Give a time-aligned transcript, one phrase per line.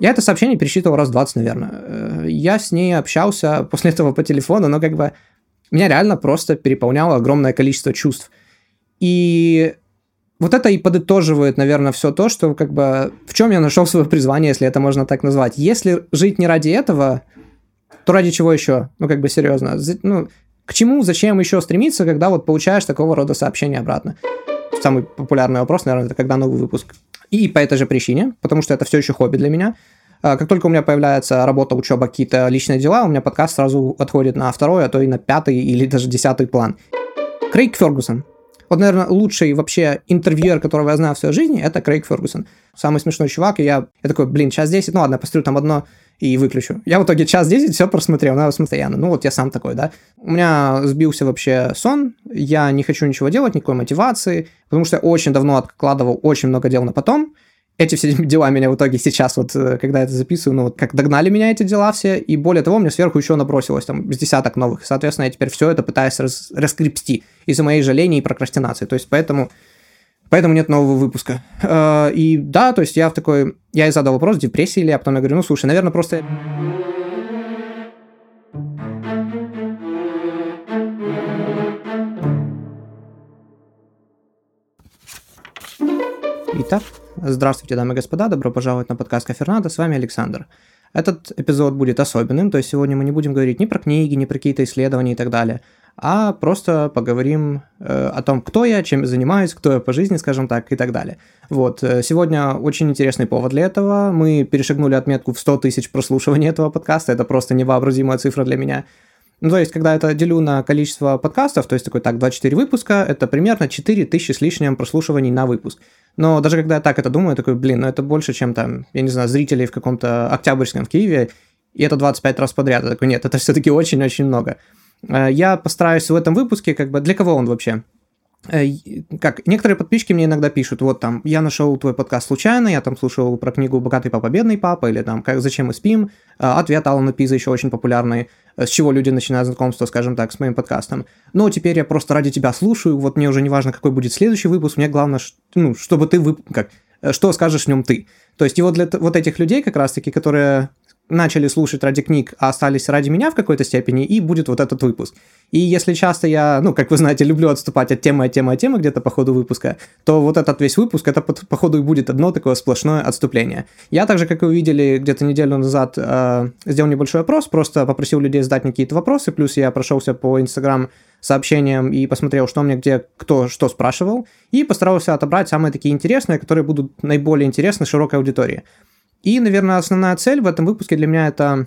[0.00, 1.70] Я это сообщение пересчитывал раз 20, наверное.
[1.72, 5.12] Э, я с ней общался после этого по телефону, но как бы
[5.70, 8.30] меня реально просто переполняло огромное количество чувств.
[9.00, 9.74] И
[10.38, 14.06] вот это и подытоживает, наверное, все то, что как бы в чем я нашел свое
[14.06, 15.54] призвание, если это можно так назвать.
[15.56, 17.22] Если жить не ради этого,
[18.04, 18.90] то ради чего еще?
[18.98, 19.78] Ну, как бы серьезно.
[20.02, 20.28] Ну,
[20.66, 24.16] к чему, зачем еще стремиться, когда вот получаешь такого рода сообщения обратно?
[24.82, 26.94] Самый популярный вопрос, наверное, это когда новый выпуск.
[27.34, 29.74] И по этой же причине, потому что это все еще хобби для меня.
[30.22, 33.96] А, как только у меня появляется работа, учеба, какие-то личные дела, у меня подкаст сразу
[33.98, 36.76] отходит на второй, а то и на пятый или даже десятый план.
[37.52, 38.24] Крейг Фергусон.
[38.70, 42.46] Вот, наверное, лучший вообще интервьюер, которого я знаю в своей жизни, это Крейг Фергусон.
[42.76, 45.86] Самый смешной чувак, и я, я такой, блин, час 10, ну ладно, посмотрю там одно
[46.18, 46.80] и выключу.
[46.84, 48.96] Я в итоге час 10 все просмотрел, на постоянно.
[48.96, 49.90] Ну вот я сам такой, да.
[50.16, 55.00] У меня сбился вообще сон, я не хочу ничего делать, никакой мотивации, потому что я
[55.00, 57.34] очень давно откладывал очень много дел на потом,
[57.76, 60.78] эти все дела меня в итоге сейчас, вот э, когда я это записываю, ну вот
[60.78, 64.16] как догнали меня эти дела все, и более того, мне сверху еще набросилось там с
[64.16, 64.84] десяток новых.
[64.84, 68.86] Соответственно, я теперь все это пытаюсь рас, раскрепсти из-за моей жаления и прокрастинации.
[68.86, 69.50] То есть поэтому,
[70.28, 71.42] поэтому нет нового выпуска.
[71.62, 74.98] Э, и да, то есть я в такой, я и задал вопрос, депрессии или я,
[74.98, 76.22] потом я говорю, ну слушай, наверное, просто...
[86.56, 86.82] Итак,
[87.26, 90.46] Здравствуйте, дамы и господа, добро пожаловать на подкаст Кафернадо, с вами Александр.
[90.92, 94.26] Этот эпизод будет особенным, то есть сегодня мы не будем говорить ни про книги, ни
[94.26, 95.62] про какие-то исследования и так далее,
[95.96, 100.16] а просто поговорим э, о том, кто я, чем я занимаюсь, кто я по жизни,
[100.16, 101.18] скажем так, и так далее.
[101.50, 104.10] Вот, э, сегодня очень интересный повод для этого.
[104.12, 108.84] Мы перешагнули отметку в 100 тысяч прослушиваний этого подкаста, это просто невообразимая цифра для меня.
[109.40, 113.04] Ну, то есть, когда это делю на количество подкастов, то есть, такой, так, 24 выпуска,
[113.06, 115.80] это примерно 4 тысячи с лишним прослушиваний на выпуск.
[116.16, 118.86] Но даже когда я так это думаю, я такой, блин, ну это больше, чем там,
[118.92, 121.30] я не знаю, зрителей в каком-то Октябрьском в Киеве,
[121.74, 122.84] и это 25 раз подряд.
[122.84, 124.56] Я такой, нет, это все-таки очень-очень много.
[125.08, 127.82] Э, я постараюсь в этом выпуске, как бы, для кого он вообще?
[128.48, 128.66] Э,
[129.20, 132.96] как некоторые подписчики мне иногда пишут, вот там, я нашел твой подкаст случайно, я там
[132.96, 136.86] слушал про книгу «Богатый папа, бедный папа», или там как, «Зачем мы спим», э, ответ
[136.86, 141.06] Алана Пиза еще очень популярный, с чего люди начинают знакомство, скажем так, с моим подкастом.
[141.32, 144.48] Но теперь я просто ради тебя слушаю, вот мне уже не важно, какой будет следующий
[144.48, 145.20] выпуск, мне главное,
[145.54, 146.40] ну, чтобы ты, вып...
[146.52, 146.70] как,
[147.12, 148.06] что скажешь в нем ты.
[148.36, 150.70] То есть и вот для вот этих людей как раз-таки, которые
[151.08, 154.82] начали слушать ради книг, а остались ради меня в какой-то степени, и будет вот этот
[154.82, 155.14] выпуск.
[155.50, 158.60] И если часто я, ну, как вы знаете, люблю отступать от темы, от темы, от
[158.60, 162.10] темы где-то по ходу выпуска, то вот этот весь выпуск, это по, ходу и будет
[162.10, 163.66] одно такое сплошное отступление.
[163.90, 168.42] Я также, как вы увидели, где-то неделю назад э, сделал небольшой опрос, просто попросил людей
[168.42, 170.88] задать какие-то вопросы, плюс я прошелся по Инстаграм
[171.20, 176.38] сообщениям и посмотрел, что мне где кто что спрашивал, и постарался отобрать самые такие интересные,
[176.38, 178.62] которые будут наиболее интересны широкой аудитории.
[179.24, 181.66] И, наверное, основная цель в этом выпуске для меня это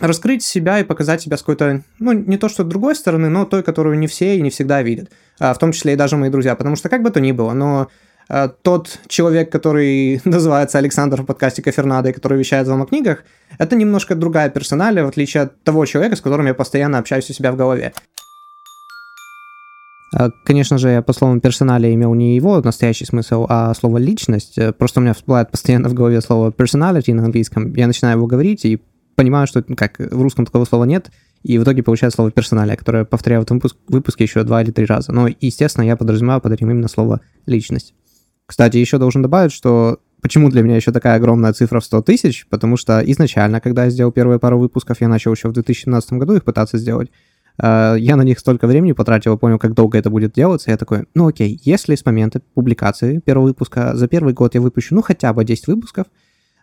[0.00, 3.62] раскрыть себя и показать себя с какой-то, ну, не то что другой стороны, но той,
[3.62, 6.54] которую не все и не всегда видят, а, в том числе и даже мои друзья,
[6.54, 7.88] потому что как бы то ни было, но
[8.28, 13.24] а, тот человек, который называется Александр в подкасте Кафернадо и который вещает вам о книгах,
[13.58, 17.34] это немножко другая персоналия, в отличие от того человека, с которым я постоянно общаюсь у
[17.34, 17.92] себя в голове.
[20.14, 24.56] А, конечно же, я по словам персонале имел не его настоящий смысл, а слово личность.
[24.56, 27.74] Э, просто у меня всплывает постоянно в голове слово personality на английском.
[27.74, 28.80] Я начинаю его говорить и
[29.16, 31.10] понимаю, что ну, как в русском такого слова нет,
[31.42, 34.86] и в итоге получается слово персоналия, которое повторяю в этом выпуске еще два или три
[34.86, 35.12] раза.
[35.12, 37.94] Но, естественно, я подразумеваю под этим именно слово личность.
[38.46, 42.46] Кстати, еще должен добавить, что почему для меня еще такая огромная цифра в 100 тысяч,
[42.48, 46.34] потому что изначально, когда я сделал первые пару выпусков, я начал еще в 2017 году
[46.34, 47.10] их пытаться сделать,
[47.60, 50.70] я на них столько времени потратил, понял, как долго это будет делаться.
[50.70, 54.94] Я такой, ну окей, если с момента публикации первого выпуска за первый год я выпущу,
[54.94, 56.06] ну, хотя бы 10 выпусков,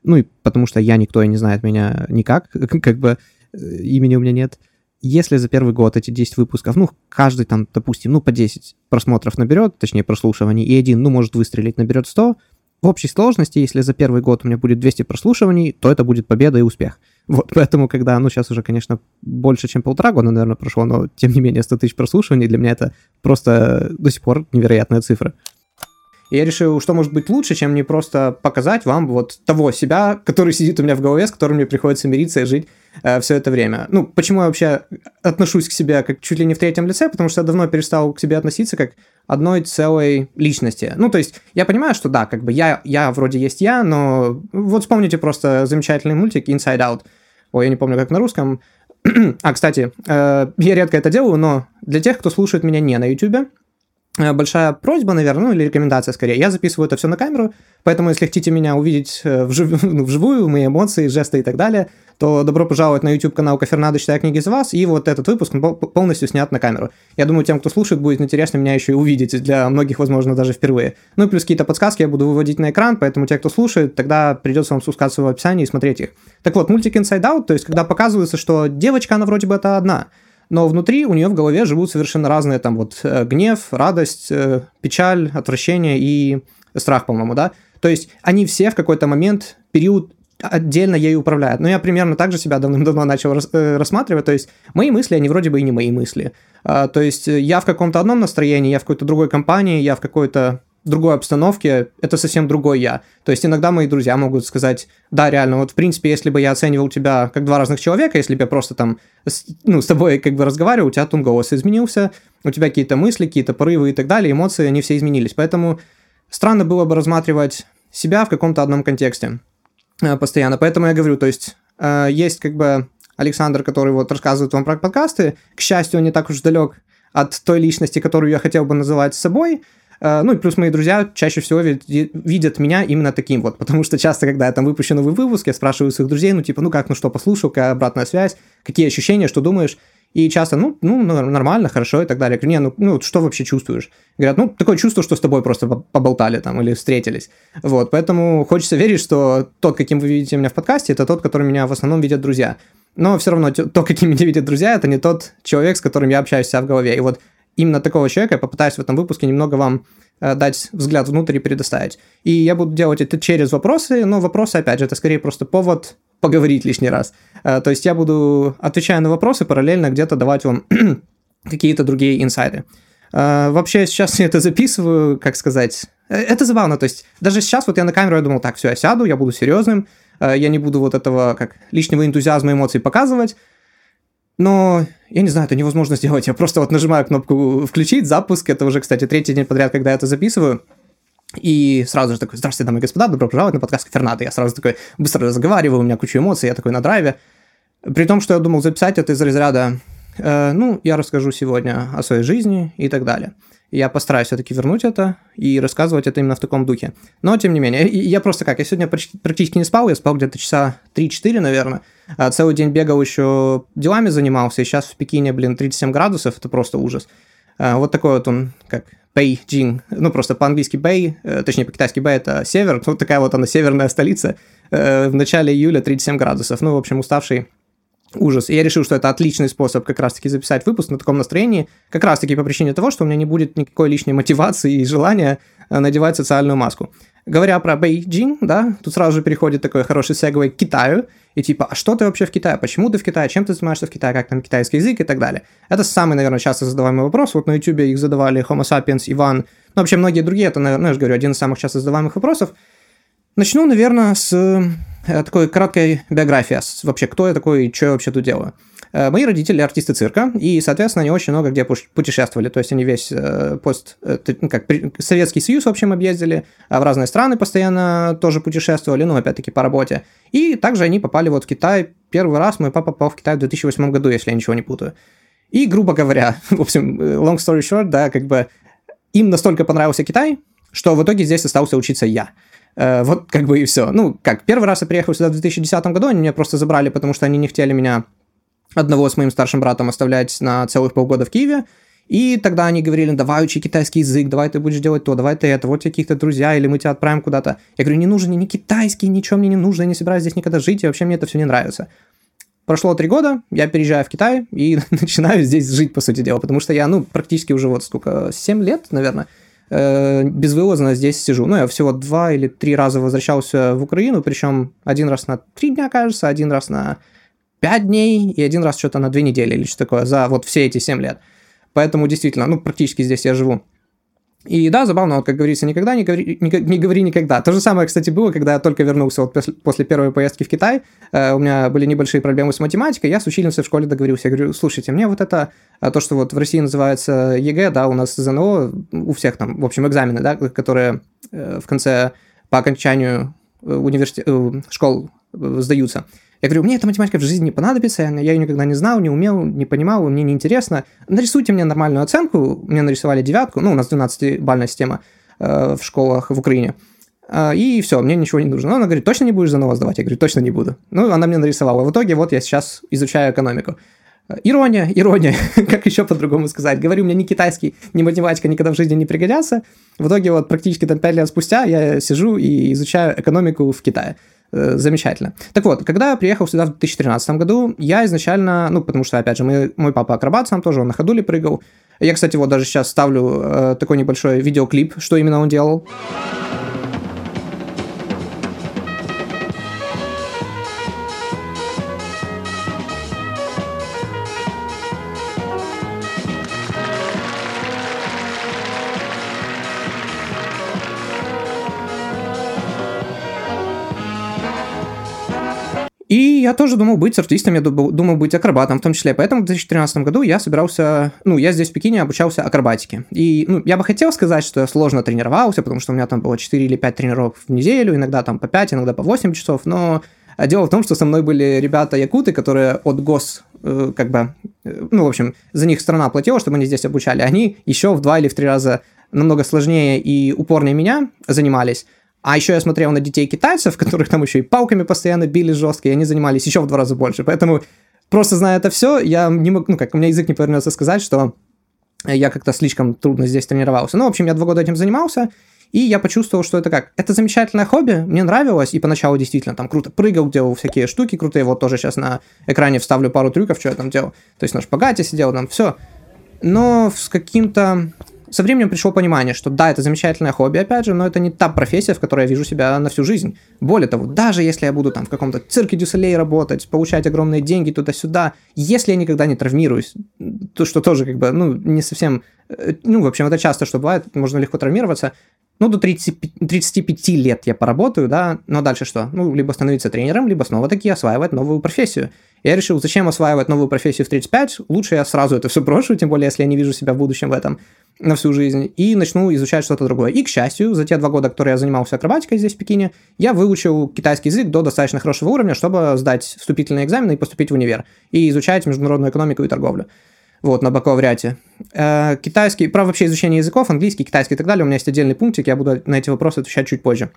[0.04, 2.50] ну, и потому что я никто и не знает меня никак,
[2.82, 3.18] как бы
[3.54, 4.60] э, имени у меня нет.
[5.02, 9.38] Если за первый год эти 10 выпусков, ну, каждый там, допустим, ну, по 10 просмотров
[9.38, 12.36] наберет, точнее, прослушиваний, и один, ну, может выстрелить, наберет 100,
[12.82, 16.28] в общей сложности, если за первый год у меня будет 200 прослушиваний, то это будет
[16.28, 17.00] победа и успех.
[17.28, 21.32] Вот, поэтому, когда, ну, сейчас уже, конечно, больше, чем полтора года, наверное, прошло, но, тем
[21.32, 25.34] не менее, 100 тысяч прослушиваний для меня это просто до сих пор невероятная цифра.
[26.32, 30.20] И я решил, что может быть лучше, чем не просто показать вам вот того себя,
[30.24, 32.68] который сидит у меня в голове, с которым мне приходится мириться и жить
[33.04, 33.88] э, все это время.
[33.90, 34.82] Ну, почему я вообще
[35.22, 38.12] отношусь к себе как чуть ли не в третьем лице, потому что я давно перестал
[38.14, 38.94] к себе относиться как
[39.28, 40.94] одной целой личности.
[40.96, 44.42] Ну, то есть, я понимаю, что да, как бы я, я вроде есть я, но
[44.52, 47.02] вот вспомните просто замечательный мультик Inside Out.
[47.56, 48.60] Ой, я не помню, как на русском.
[49.42, 53.10] а, кстати, э, я редко это делаю, но для тех, кто слушает меня не на
[53.10, 53.48] YouTube,
[54.18, 56.38] большая просьба, наверное, ну или рекомендация скорее.
[56.38, 57.54] Я записываю это все на камеру,
[57.84, 59.84] поэтому если хотите меня увидеть э, вжив...
[59.84, 64.20] ну, вживую, мои эмоции, жесты и так далее, то добро пожаловать на YouTube-канал Кафернадо «Читая
[64.20, 65.54] книги за вас», и вот этот выпуск
[65.94, 66.92] полностью снят на камеру.
[67.18, 70.54] Я думаю, тем, кто слушает, будет интересно меня еще и увидеть, для многих, возможно, даже
[70.54, 70.96] впервые.
[71.18, 74.34] Ну и плюс какие-то подсказки я буду выводить на экран, поэтому те, кто слушает, тогда
[74.34, 76.10] придется вам спускаться в описании и смотреть их.
[76.42, 79.76] Так вот, мультик Inside Out, то есть когда показывается, что девочка, она вроде бы это
[79.76, 80.08] одна–
[80.50, 84.62] но внутри у нее в голове живут совершенно разные там вот э, гнев, радость, э,
[84.82, 86.44] печаль, отвращение и
[86.76, 87.52] страх, по-моему, да.
[87.80, 90.12] То есть они все в какой-то момент, период
[90.42, 91.62] отдельно ею управляют.
[91.62, 94.26] Но я примерно так же себя давным-давно начал рас, э, рассматривать.
[94.26, 96.34] То есть мои мысли, они вроде бы и не мои мысли.
[96.64, 100.02] А, то есть я в каком-то одном настроении, я в какой-то другой компании, я в
[100.02, 103.02] какой-то другой обстановке, это совсем другой я.
[103.24, 106.52] То есть иногда мои друзья могут сказать, да, реально, вот в принципе, если бы я
[106.52, 110.20] оценивал тебя как два разных человека, если бы я просто там, с, ну, с тобой
[110.20, 112.12] как бы разговаривал, у тебя тон голос изменился,
[112.44, 115.34] у тебя какие-то мысли, какие-то порывы и так далее, эмоции, они все изменились.
[115.34, 115.80] Поэтому
[116.30, 119.40] странно было бы рассматривать себя в каком-то одном контексте
[120.02, 120.58] э, постоянно.
[120.58, 124.78] Поэтому я говорю, то есть э, есть как бы Александр, который вот рассказывает вам про
[124.78, 125.38] подкасты.
[125.56, 126.76] К счастью, он не так уж далек
[127.14, 129.64] от той личности, которую я хотел бы называть собой.
[130.02, 133.98] Э, ну и плюс мои друзья чаще всего видят меня именно таким вот, потому что
[133.98, 136.90] часто, когда я там выпущу новый выпуск, я спрашиваю своих друзей, ну типа, ну как,
[136.90, 139.78] ну что, послушал, какая обратная связь, какие ощущения, что думаешь,
[140.16, 142.36] и часто, ну, ну, нормально, хорошо и так далее.
[142.36, 143.90] Я говорю, не, ну, ну, что вообще чувствуешь?
[144.18, 147.30] Говорят, ну, такое чувство, что с тобой просто поболтали там или встретились.
[147.62, 151.46] Вот, поэтому хочется верить, что тот, каким вы видите меня в подкасте, это тот, который
[151.46, 152.56] меня в основном видят друзья.
[152.96, 156.20] Но все равно то, каким меня видят друзья, это не тот человек, с которым я
[156.20, 156.96] общаюсь в голове.
[156.96, 157.20] И вот
[157.56, 159.86] именно такого человека я попытаюсь в этом выпуске немного вам
[160.20, 162.00] э, дать взгляд внутрь и предоставить.
[162.24, 165.98] И я буду делать это через вопросы, но вопросы, опять же, это скорее просто повод
[166.20, 167.14] поговорить лишний раз.
[167.44, 170.66] Э, то есть я буду, отвечая на вопросы, параллельно где-то давать вам
[171.44, 172.64] какие-то другие инсайды.
[173.14, 177.78] Э, вообще, сейчас я это записываю, как сказать, это забавно, то есть даже сейчас вот
[177.78, 179.88] я на камеру, я думал, так, все, я сяду, я буду серьезным,
[180.20, 183.36] я не буду вот этого, как лишнего энтузиазма, эмоций показывать,
[184.38, 186.28] но я не знаю, это невозможно сделать.
[186.28, 188.50] Я просто вот нажимаю кнопку «Включить», «Запуск».
[188.50, 190.64] Это уже, кстати, третий день подряд, когда я это записываю.
[191.42, 194.24] И сразу же такой, здравствуйте, дамы и господа, добро пожаловать на подкаст Фернадо.
[194.24, 197.16] Я сразу такой быстро разговариваю, у меня куча эмоций, я такой на драйве.
[197.82, 199.80] При том, что я думал записать это из разряда,
[200.18, 203.34] э, ну, я расскажу сегодня о своей жизни и так далее.
[203.76, 206.94] Я постараюсь все-таки вернуть это и рассказывать это именно в таком духе.
[207.22, 210.38] Но, тем не менее, я просто как, я сегодня практически не спал, я спал где-то
[210.38, 211.82] часа 3-4, наверное.
[212.16, 216.48] А целый день бегал еще делами занимался, и сейчас в Пекине, блин, 37 градусов, это
[216.48, 217.10] просто ужас.
[217.58, 222.16] А, вот такой вот он, как Бейджин, ну просто по-английски Бэй, э, точнее по-китайски Бэй
[222.16, 224.38] это север, вот такая вот она северная столица.
[224.72, 227.48] Э, в начале июля 37 градусов, ну, в общем, уставший
[228.18, 228.50] ужас.
[228.50, 232.04] И я решил, что это отличный способ как раз-таки записать выпуск на таком настроении, как
[232.04, 235.40] раз-таки по причине того, что у меня не будет никакой лишней мотивации и желания
[235.70, 236.92] э, надевать социальную маску.
[237.26, 241.66] Говоря про Бейджин, да, тут сразу же переходит такой хороший сегвей к Китаю, и типа,
[241.66, 244.14] а что ты вообще в Китае, почему ты в Китае, чем ты занимаешься в Китае,
[244.14, 245.42] как там китайский язык и так далее.
[245.68, 249.46] Это самый, наверное, часто задаваемый вопрос, вот на YouTube их задавали Homo sapiens, Иван,
[249.76, 252.54] ну, вообще многие другие, это, наверное, я же говорю, один из самых часто задаваемых вопросов.
[253.36, 254.32] Начну, наверное, с
[255.06, 258.54] такой короткой биографии, вообще, кто я такой и что я вообще тут делаю.
[258.92, 262.86] Э, мои родители артисты цирка, и, соответственно, они очень много где путешествовали, то есть они
[262.86, 264.66] весь э, пост, ну, как
[265.00, 269.62] Советский Союз, в общем, объездили, а в разные страны постоянно тоже путешествовали, ну, опять-таки, по
[269.62, 270.04] работе.
[270.32, 273.40] И также они попали вот в Китай, первый раз мой папа попал в Китай в
[273.40, 274.94] 2008 году, если я ничего не путаю.
[275.52, 278.48] И, грубо говоря, в общем, long story short, да, как бы
[279.14, 280.40] им настолько понравился Китай,
[280.72, 282.32] что в итоге здесь остался учиться я.
[282.76, 283.92] Э, вот как бы и все.
[283.92, 287.14] Ну, как, первый раз я приехал сюда в 2010 году, они меня просто забрали, потому
[287.14, 288.06] что они не хотели меня
[288.74, 291.66] одного с моим старшим братом оставлять на целых полгода в Киеве.
[292.08, 295.48] И тогда они говорили, давай учи китайский язык, давай ты будешь делать то, давай ты
[295.48, 297.58] это, вот каких-то друзья, или мы тебя отправим куда-то.
[297.78, 300.60] Я говорю, не нужен ни китайский, ничего мне не нужно, я не собираюсь здесь никогда
[300.60, 301.88] жить, и вообще мне это все не нравится.
[302.66, 306.60] Прошло три года, я переезжаю в Китай и начинаю здесь жить, по сути дела, потому
[306.60, 309.26] что я, ну, практически уже вот сколько, 7 лет, наверное,
[309.70, 311.46] э, безвылазно здесь сижу.
[311.46, 315.74] Ну, я всего два или три раза возвращался в Украину, причем один раз на три
[315.74, 316.98] дня, кажется, один раз на
[317.60, 320.66] пять дней и один раз что-то на две недели или что такое за вот все
[320.66, 321.20] эти семь лет.
[321.74, 323.64] Поэтому действительно, ну, практически здесь я живу.
[324.46, 327.42] И да, забавно, вот как говорится, никогда не говори, не, не говори никогда.
[327.42, 329.34] То же самое, кстати, было, когда я только вернулся вот
[329.64, 330.82] после, первой поездки в Китай.
[331.12, 334.28] Э, у меня были небольшие проблемы с математикой, я с учительницей в школе договорился.
[334.28, 337.88] Я говорю, слушайте, мне вот это, э, то, что вот в России называется ЕГЭ, да,
[337.88, 342.12] у нас ЗНО, у всех там, в общем, экзамены, да, которые э, в конце,
[342.50, 343.34] по окончанию
[343.64, 346.06] э, университета, э, школ сдаются.
[346.42, 349.10] Я говорю, мне эта математика в жизни не понадобится, я ее никогда не знал, не
[349.10, 350.84] умел, не понимал, мне неинтересно.
[351.08, 355.00] Нарисуйте мне нормальную оценку, мне нарисовали девятку, ну, у нас 12-бальная система
[355.40, 356.76] э, в школах в Украине.
[357.30, 358.72] Э, и все, мне ничего не нужно.
[358.72, 359.98] Но она говорит, точно не будешь заново сдавать?
[359.98, 360.78] Я говорю, точно не буду.
[360.92, 361.84] Ну, она мне нарисовала.
[361.84, 363.78] В итоге вот я сейчас изучаю экономику.
[364.44, 366.80] Ирония, ирония, как еще по-другому сказать.
[366.80, 369.62] Говорю, мне ни китайский, ни математика никогда в жизни не пригодятся.
[370.00, 374.16] В итоге вот практически там 5 лет спустя я сижу и изучаю экономику в Китае.
[374.52, 375.34] Э, замечательно.
[375.54, 379.38] Так вот, когда я приехал сюда в 2013 году, я изначально, ну, потому что, опять
[379.38, 381.62] же, мой, мой папа акробат сам тоже, он на ходуле прыгал.
[382.00, 385.88] Я, кстати, вот даже сейчас ставлю э, такой небольшой видеоклип, что именно он делал.
[406.16, 409.14] И я тоже думал быть артистом, я думал быть акробатом в том числе.
[409.14, 413.04] Поэтому в 2013 году я собирался, ну, я здесь в Пекине обучался акробатике.
[413.12, 416.22] И, ну, я бы хотел сказать, что я сложно тренировался, потому что у меня там
[416.22, 419.64] было 4 или 5 тренировок в неделю, иногда там по 5, иногда по 8 часов,
[419.66, 420.04] но
[420.38, 424.88] дело в том, что со мной были ребята-якуты, которые от гос э, как бы, э,
[424.92, 427.24] ну, в общем, за них страна платила, чтобы они здесь обучали.
[427.24, 431.86] Они еще в два или в три раза намного сложнее и упорнее меня занимались.
[432.28, 435.90] А еще я смотрел на детей китайцев, которых там еще и палками постоянно били жестко,
[435.90, 437.24] и они занимались еще в два раза больше.
[437.24, 437.62] Поэтому,
[438.10, 441.04] просто зная это все, я не могу, ну как, у меня язык не повернется сказать,
[441.04, 441.36] что
[442.04, 443.98] я как-то слишком трудно здесь тренировался.
[443.98, 445.30] Ну, в общем, я два года этим занимался,
[445.72, 446.94] и я почувствовал, что это как?
[446.98, 451.44] Это замечательное хобби, мне нравилось, и поначалу действительно там круто прыгал, делал всякие штуки крутые,
[451.44, 454.14] вот тоже сейчас на экране вставлю пару трюков, что я там делал.
[454.40, 455.76] То есть на шпагате сидел, там все.
[456.42, 457.92] Но с каким-то
[458.36, 461.48] со временем пришло понимание, что да, это замечательное хобби, опять же, но это не та
[461.48, 463.38] профессия, в которой я вижу себя на всю жизнь.
[463.62, 467.72] Более того, даже если я буду там в каком-то цирке Дюсселей работать, получать огромные деньги
[467.72, 469.94] туда-сюда, если я никогда не травмируюсь,
[470.54, 473.80] то что тоже как бы, ну, не совсем, э, ну, в общем, это часто что
[473.80, 475.14] бывает, можно легко травмироваться,
[475.60, 479.10] ну, до 30, 35 лет я поработаю, да, но дальше что?
[479.14, 482.10] Ну, либо становиться тренером, либо снова таки осваивать новую профессию.
[482.46, 486.10] Я решил, зачем осваивать новую профессию в 35, лучше я сразу это все брошу, тем
[486.10, 487.60] более, если я не вижу себя в будущем в этом
[487.98, 490.12] на всю жизнь, и начну изучать что-то другое.
[490.12, 493.34] И, к счастью, за те два года, которые я занимался акробатикой здесь, в Пекине, я
[493.34, 497.84] выучил китайский язык до достаточно хорошего уровня, чтобы сдать вступительные экзамены и поступить в универ,
[498.12, 499.88] и изучать международную экономику и торговлю.
[500.44, 501.38] Вот, на бакалавриате.
[501.74, 505.16] Э, китайский, про вообще изучение языков, английский, китайский и так далее, у меня есть отдельный
[505.16, 507.10] пунктик, я буду на эти вопросы отвечать чуть позже.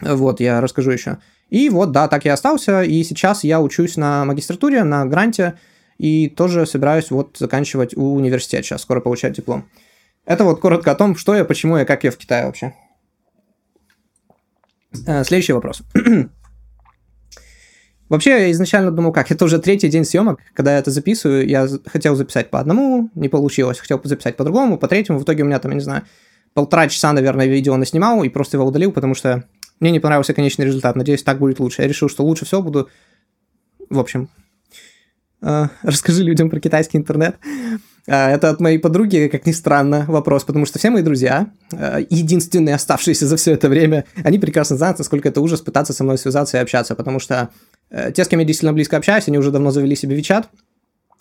[0.00, 1.18] Вот, я расскажу еще.
[1.50, 5.58] И вот, да, так я остался, и сейчас я учусь на магистратуре, на гранте,
[5.98, 9.68] и тоже собираюсь вот заканчивать университет сейчас, скоро получать диплом.
[10.24, 12.74] Это вот коротко о том, что я, почему я, как я в Китае вообще.
[15.06, 15.82] Э, следующий вопрос.
[18.08, 21.66] Вообще, я изначально думал, как, это уже третий день съемок, когда я это записываю, я
[21.86, 25.46] хотел записать по одному, не получилось, хотел записать по другому, по третьему, в итоге у
[25.46, 26.04] меня там, я не знаю,
[26.54, 29.44] полтора часа, наверное, видео наснимал и просто его удалил, потому что
[29.80, 31.82] мне не понравился конечный результат, надеюсь, так будет лучше.
[31.82, 32.88] Я решил, что лучше всего буду,
[33.90, 34.28] в общем,
[35.42, 37.36] э, расскажи людям про китайский интернет.
[38.08, 41.98] А, это от моей подруги, как ни странно, вопрос, потому что все мои друзья, а,
[41.98, 46.16] единственные оставшиеся за все это время, они прекрасно знают, насколько это ужас пытаться со мной
[46.16, 47.50] связаться и общаться, потому что
[47.90, 50.48] э, те, с кем я действительно близко общаюсь, они уже давно завели себе Вичат.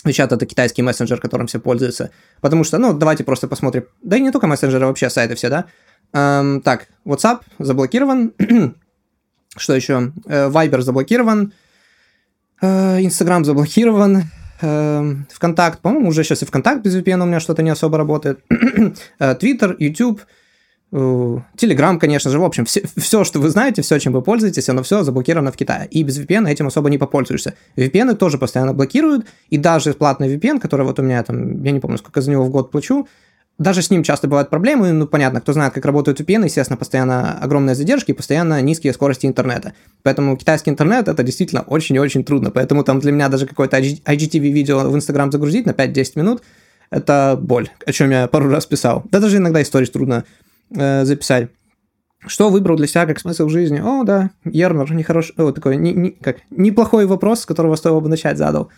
[0.04, 2.12] Вичат это китайский мессенджер, которым все пользуются.
[2.40, 3.86] Потому что, ну, давайте просто посмотрим.
[4.04, 5.66] Да и не только мессенджеры, вообще сайты все, да?
[6.16, 8.32] Эм, так, WhatsApp заблокирован.
[9.58, 10.14] Что еще?
[10.26, 11.52] Э, Viber заблокирован.
[12.62, 14.24] Э, заблокирован.
[14.62, 18.40] Эм, ВКонтакт, по-моему, уже сейчас и ВКонтакт без VPN у меня что-то не особо работает.
[19.20, 20.22] Э, Твиттер, YouTube,
[20.92, 24.84] Телеграм, конечно же, в общем, все, все, что вы знаете, все, чем вы пользуетесь, оно
[24.84, 25.88] все заблокировано в Китае.
[25.92, 27.56] И без VPN этим особо не попользуешься.
[27.76, 31.82] VPN тоже постоянно блокируют, и даже платный VPN, который вот у меня там, я не
[31.82, 33.08] помню, сколько за него в год плачу,
[33.58, 37.40] даже с ним часто бывают проблемы, ну, понятно, кто знает, как работают VPN, естественно, постоянно
[37.40, 39.74] огромные задержки постоянно низкие скорости интернета.
[40.04, 42.52] Поэтому китайский интернет это действительно очень и очень трудно.
[42.52, 46.44] Поэтому там для меня даже какое-то IGTV-видео в Инстаграм загрузить на 5-10 минут–
[46.90, 49.04] это боль, о чем я пару раз писал.
[49.12, 50.24] Да даже иногда истории трудно
[50.72, 51.50] э, записать.
[52.28, 53.80] Что выбрал для себя как смысл жизни?
[53.84, 58.10] О, да, Ернер, нехороший, о, такой, не, не, как, неплохой вопрос, с которого стоило бы
[58.10, 58.70] начать, задал.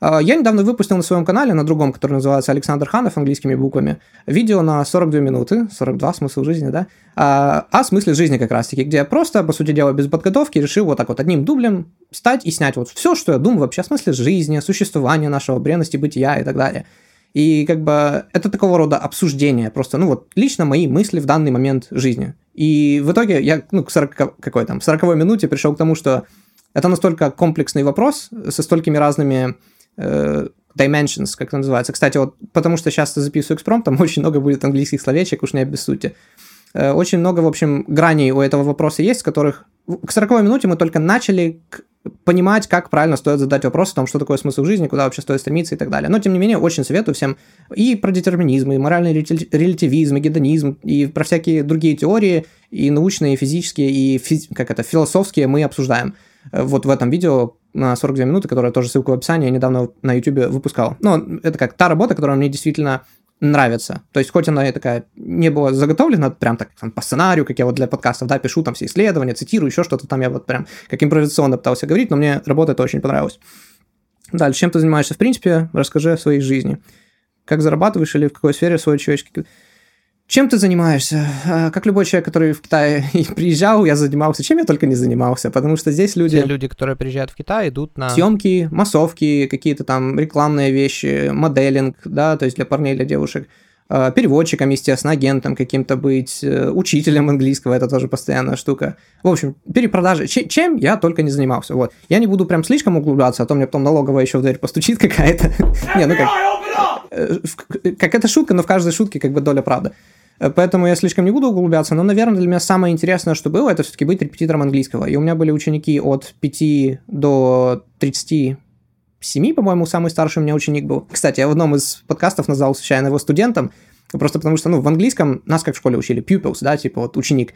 [0.00, 3.98] А, я недавно выпустил на своем канале, на другом, который называется Александр Ханов английскими буквами,
[4.26, 8.98] видео на 42 минуты, 42 смысл жизни, да, а, о смысле жизни как раз-таки, где
[8.98, 12.50] я просто, по сути дела, без подготовки решил вот так вот одним дублем встать и
[12.50, 16.40] снять вот все, что я думаю вообще о смысле жизни, о существовании нашего, бренности бытия
[16.40, 16.86] и так далее.
[17.34, 21.50] И как бы это такого рода обсуждение, просто, ну вот, лично мои мысли в данный
[21.50, 22.34] момент жизни.
[22.54, 26.24] И в итоге я, ну, к 40, какой там, 40 минуте пришел к тому, что
[26.72, 29.56] Это настолько комплексный вопрос со столькими разными
[30.78, 31.92] dimensions, как это называется.
[31.92, 35.60] Кстати, вот потому что сейчас записываю экспромт, там очень много будет английских словечек, уж не
[35.60, 36.14] обессудьте.
[36.74, 39.64] Э, очень много, в общем, граней у этого вопроса есть, которых
[40.06, 41.60] к 40 минуте мы только начали
[42.24, 45.40] понимать, как правильно стоит задать вопрос о том, что такое смысл жизни, куда вообще стоит
[45.40, 46.08] стремиться и так далее.
[46.08, 47.36] Но, тем не менее, очень советую всем
[47.74, 53.34] и про детерминизм, и моральный релятивизм, и гедонизм, и про всякие другие теории, и научные,
[53.34, 54.48] и физические, и физ...
[54.54, 56.14] как это, философские мы обсуждаем.
[56.52, 59.88] Э, вот в этом видео на 42 минуты, которое тоже ссылку в описании, я недавно
[60.02, 60.96] на YouTube выпускал.
[61.00, 63.02] Но это как та работа, которая мне действительно
[63.40, 64.02] нравится.
[64.12, 67.58] То есть, хоть она и такая не была заготовлена прям так там, по сценарию, как
[67.58, 70.46] я вот для подкастов, да, пишу там все исследования, цитирую, еще что-то там я вот
[70.46, 73.40] прям как импровизационно пытался говорить, но мне работа это очень понравилась.
[74.32, 76.78] Дальше, чем ты занимаешься в принципе, расскажи о своей жизни.
[77.46, 79.44] Как зарабатываешь или в какой сфере свой человеческий
[80.30, 81.26] чем ты занимаешься?
[81.44, 84.44] А, как любой человек, который в Китай приезжал, я занимался.
[84.44, 86.40] Чем я только не занимался, потому что здесь люди...
[86.40, 88.10] Те люди, которые приезжают в Китай, идут на...
[88.10, 93.48] Съемки, массовки, какие-то там рекламные вещи, моделинг, да, то есть для парней, для девушек
[93.88, 98.96] а, переводчиком, естественно, агентом каким-то быть, э, учителем английского, это тоже постоянная штука.
[99.24, 101.92] В общем, перепродажи, чем я только не занимался, вот.
[102.08, 104.98] Я не буду прям слишком углубляться, а то мне потом налоговая еще в дверь постучит
[104.98, 105.48] какая-то.
[105.96, 106.28] Не, ну как...
[107.10, 107.38] Э,
[107.98, 109.90] как это шутка, но в каждой шутке как бы доля правды.
[110.40, 113.82] Поэтому я слишком не буду углубляться, но, наверное, для меня самое интересное, что было, это
[113.82, 115.04] все-таки быть репетитором английского.
[115.04, 118.56] И у меня были ученики от 5 до 37,
[119.54, 121.06] по-моему, самый старший у меня ученик был.
[121.12, 123.70] Кстати, я в одном из подкастов назвал случайно его студентом,
[124.12, 127.18] просто потому что, ну, в английском нас как в школе учили, pupils, да, типа вот
[127.18, 127.52] ученик.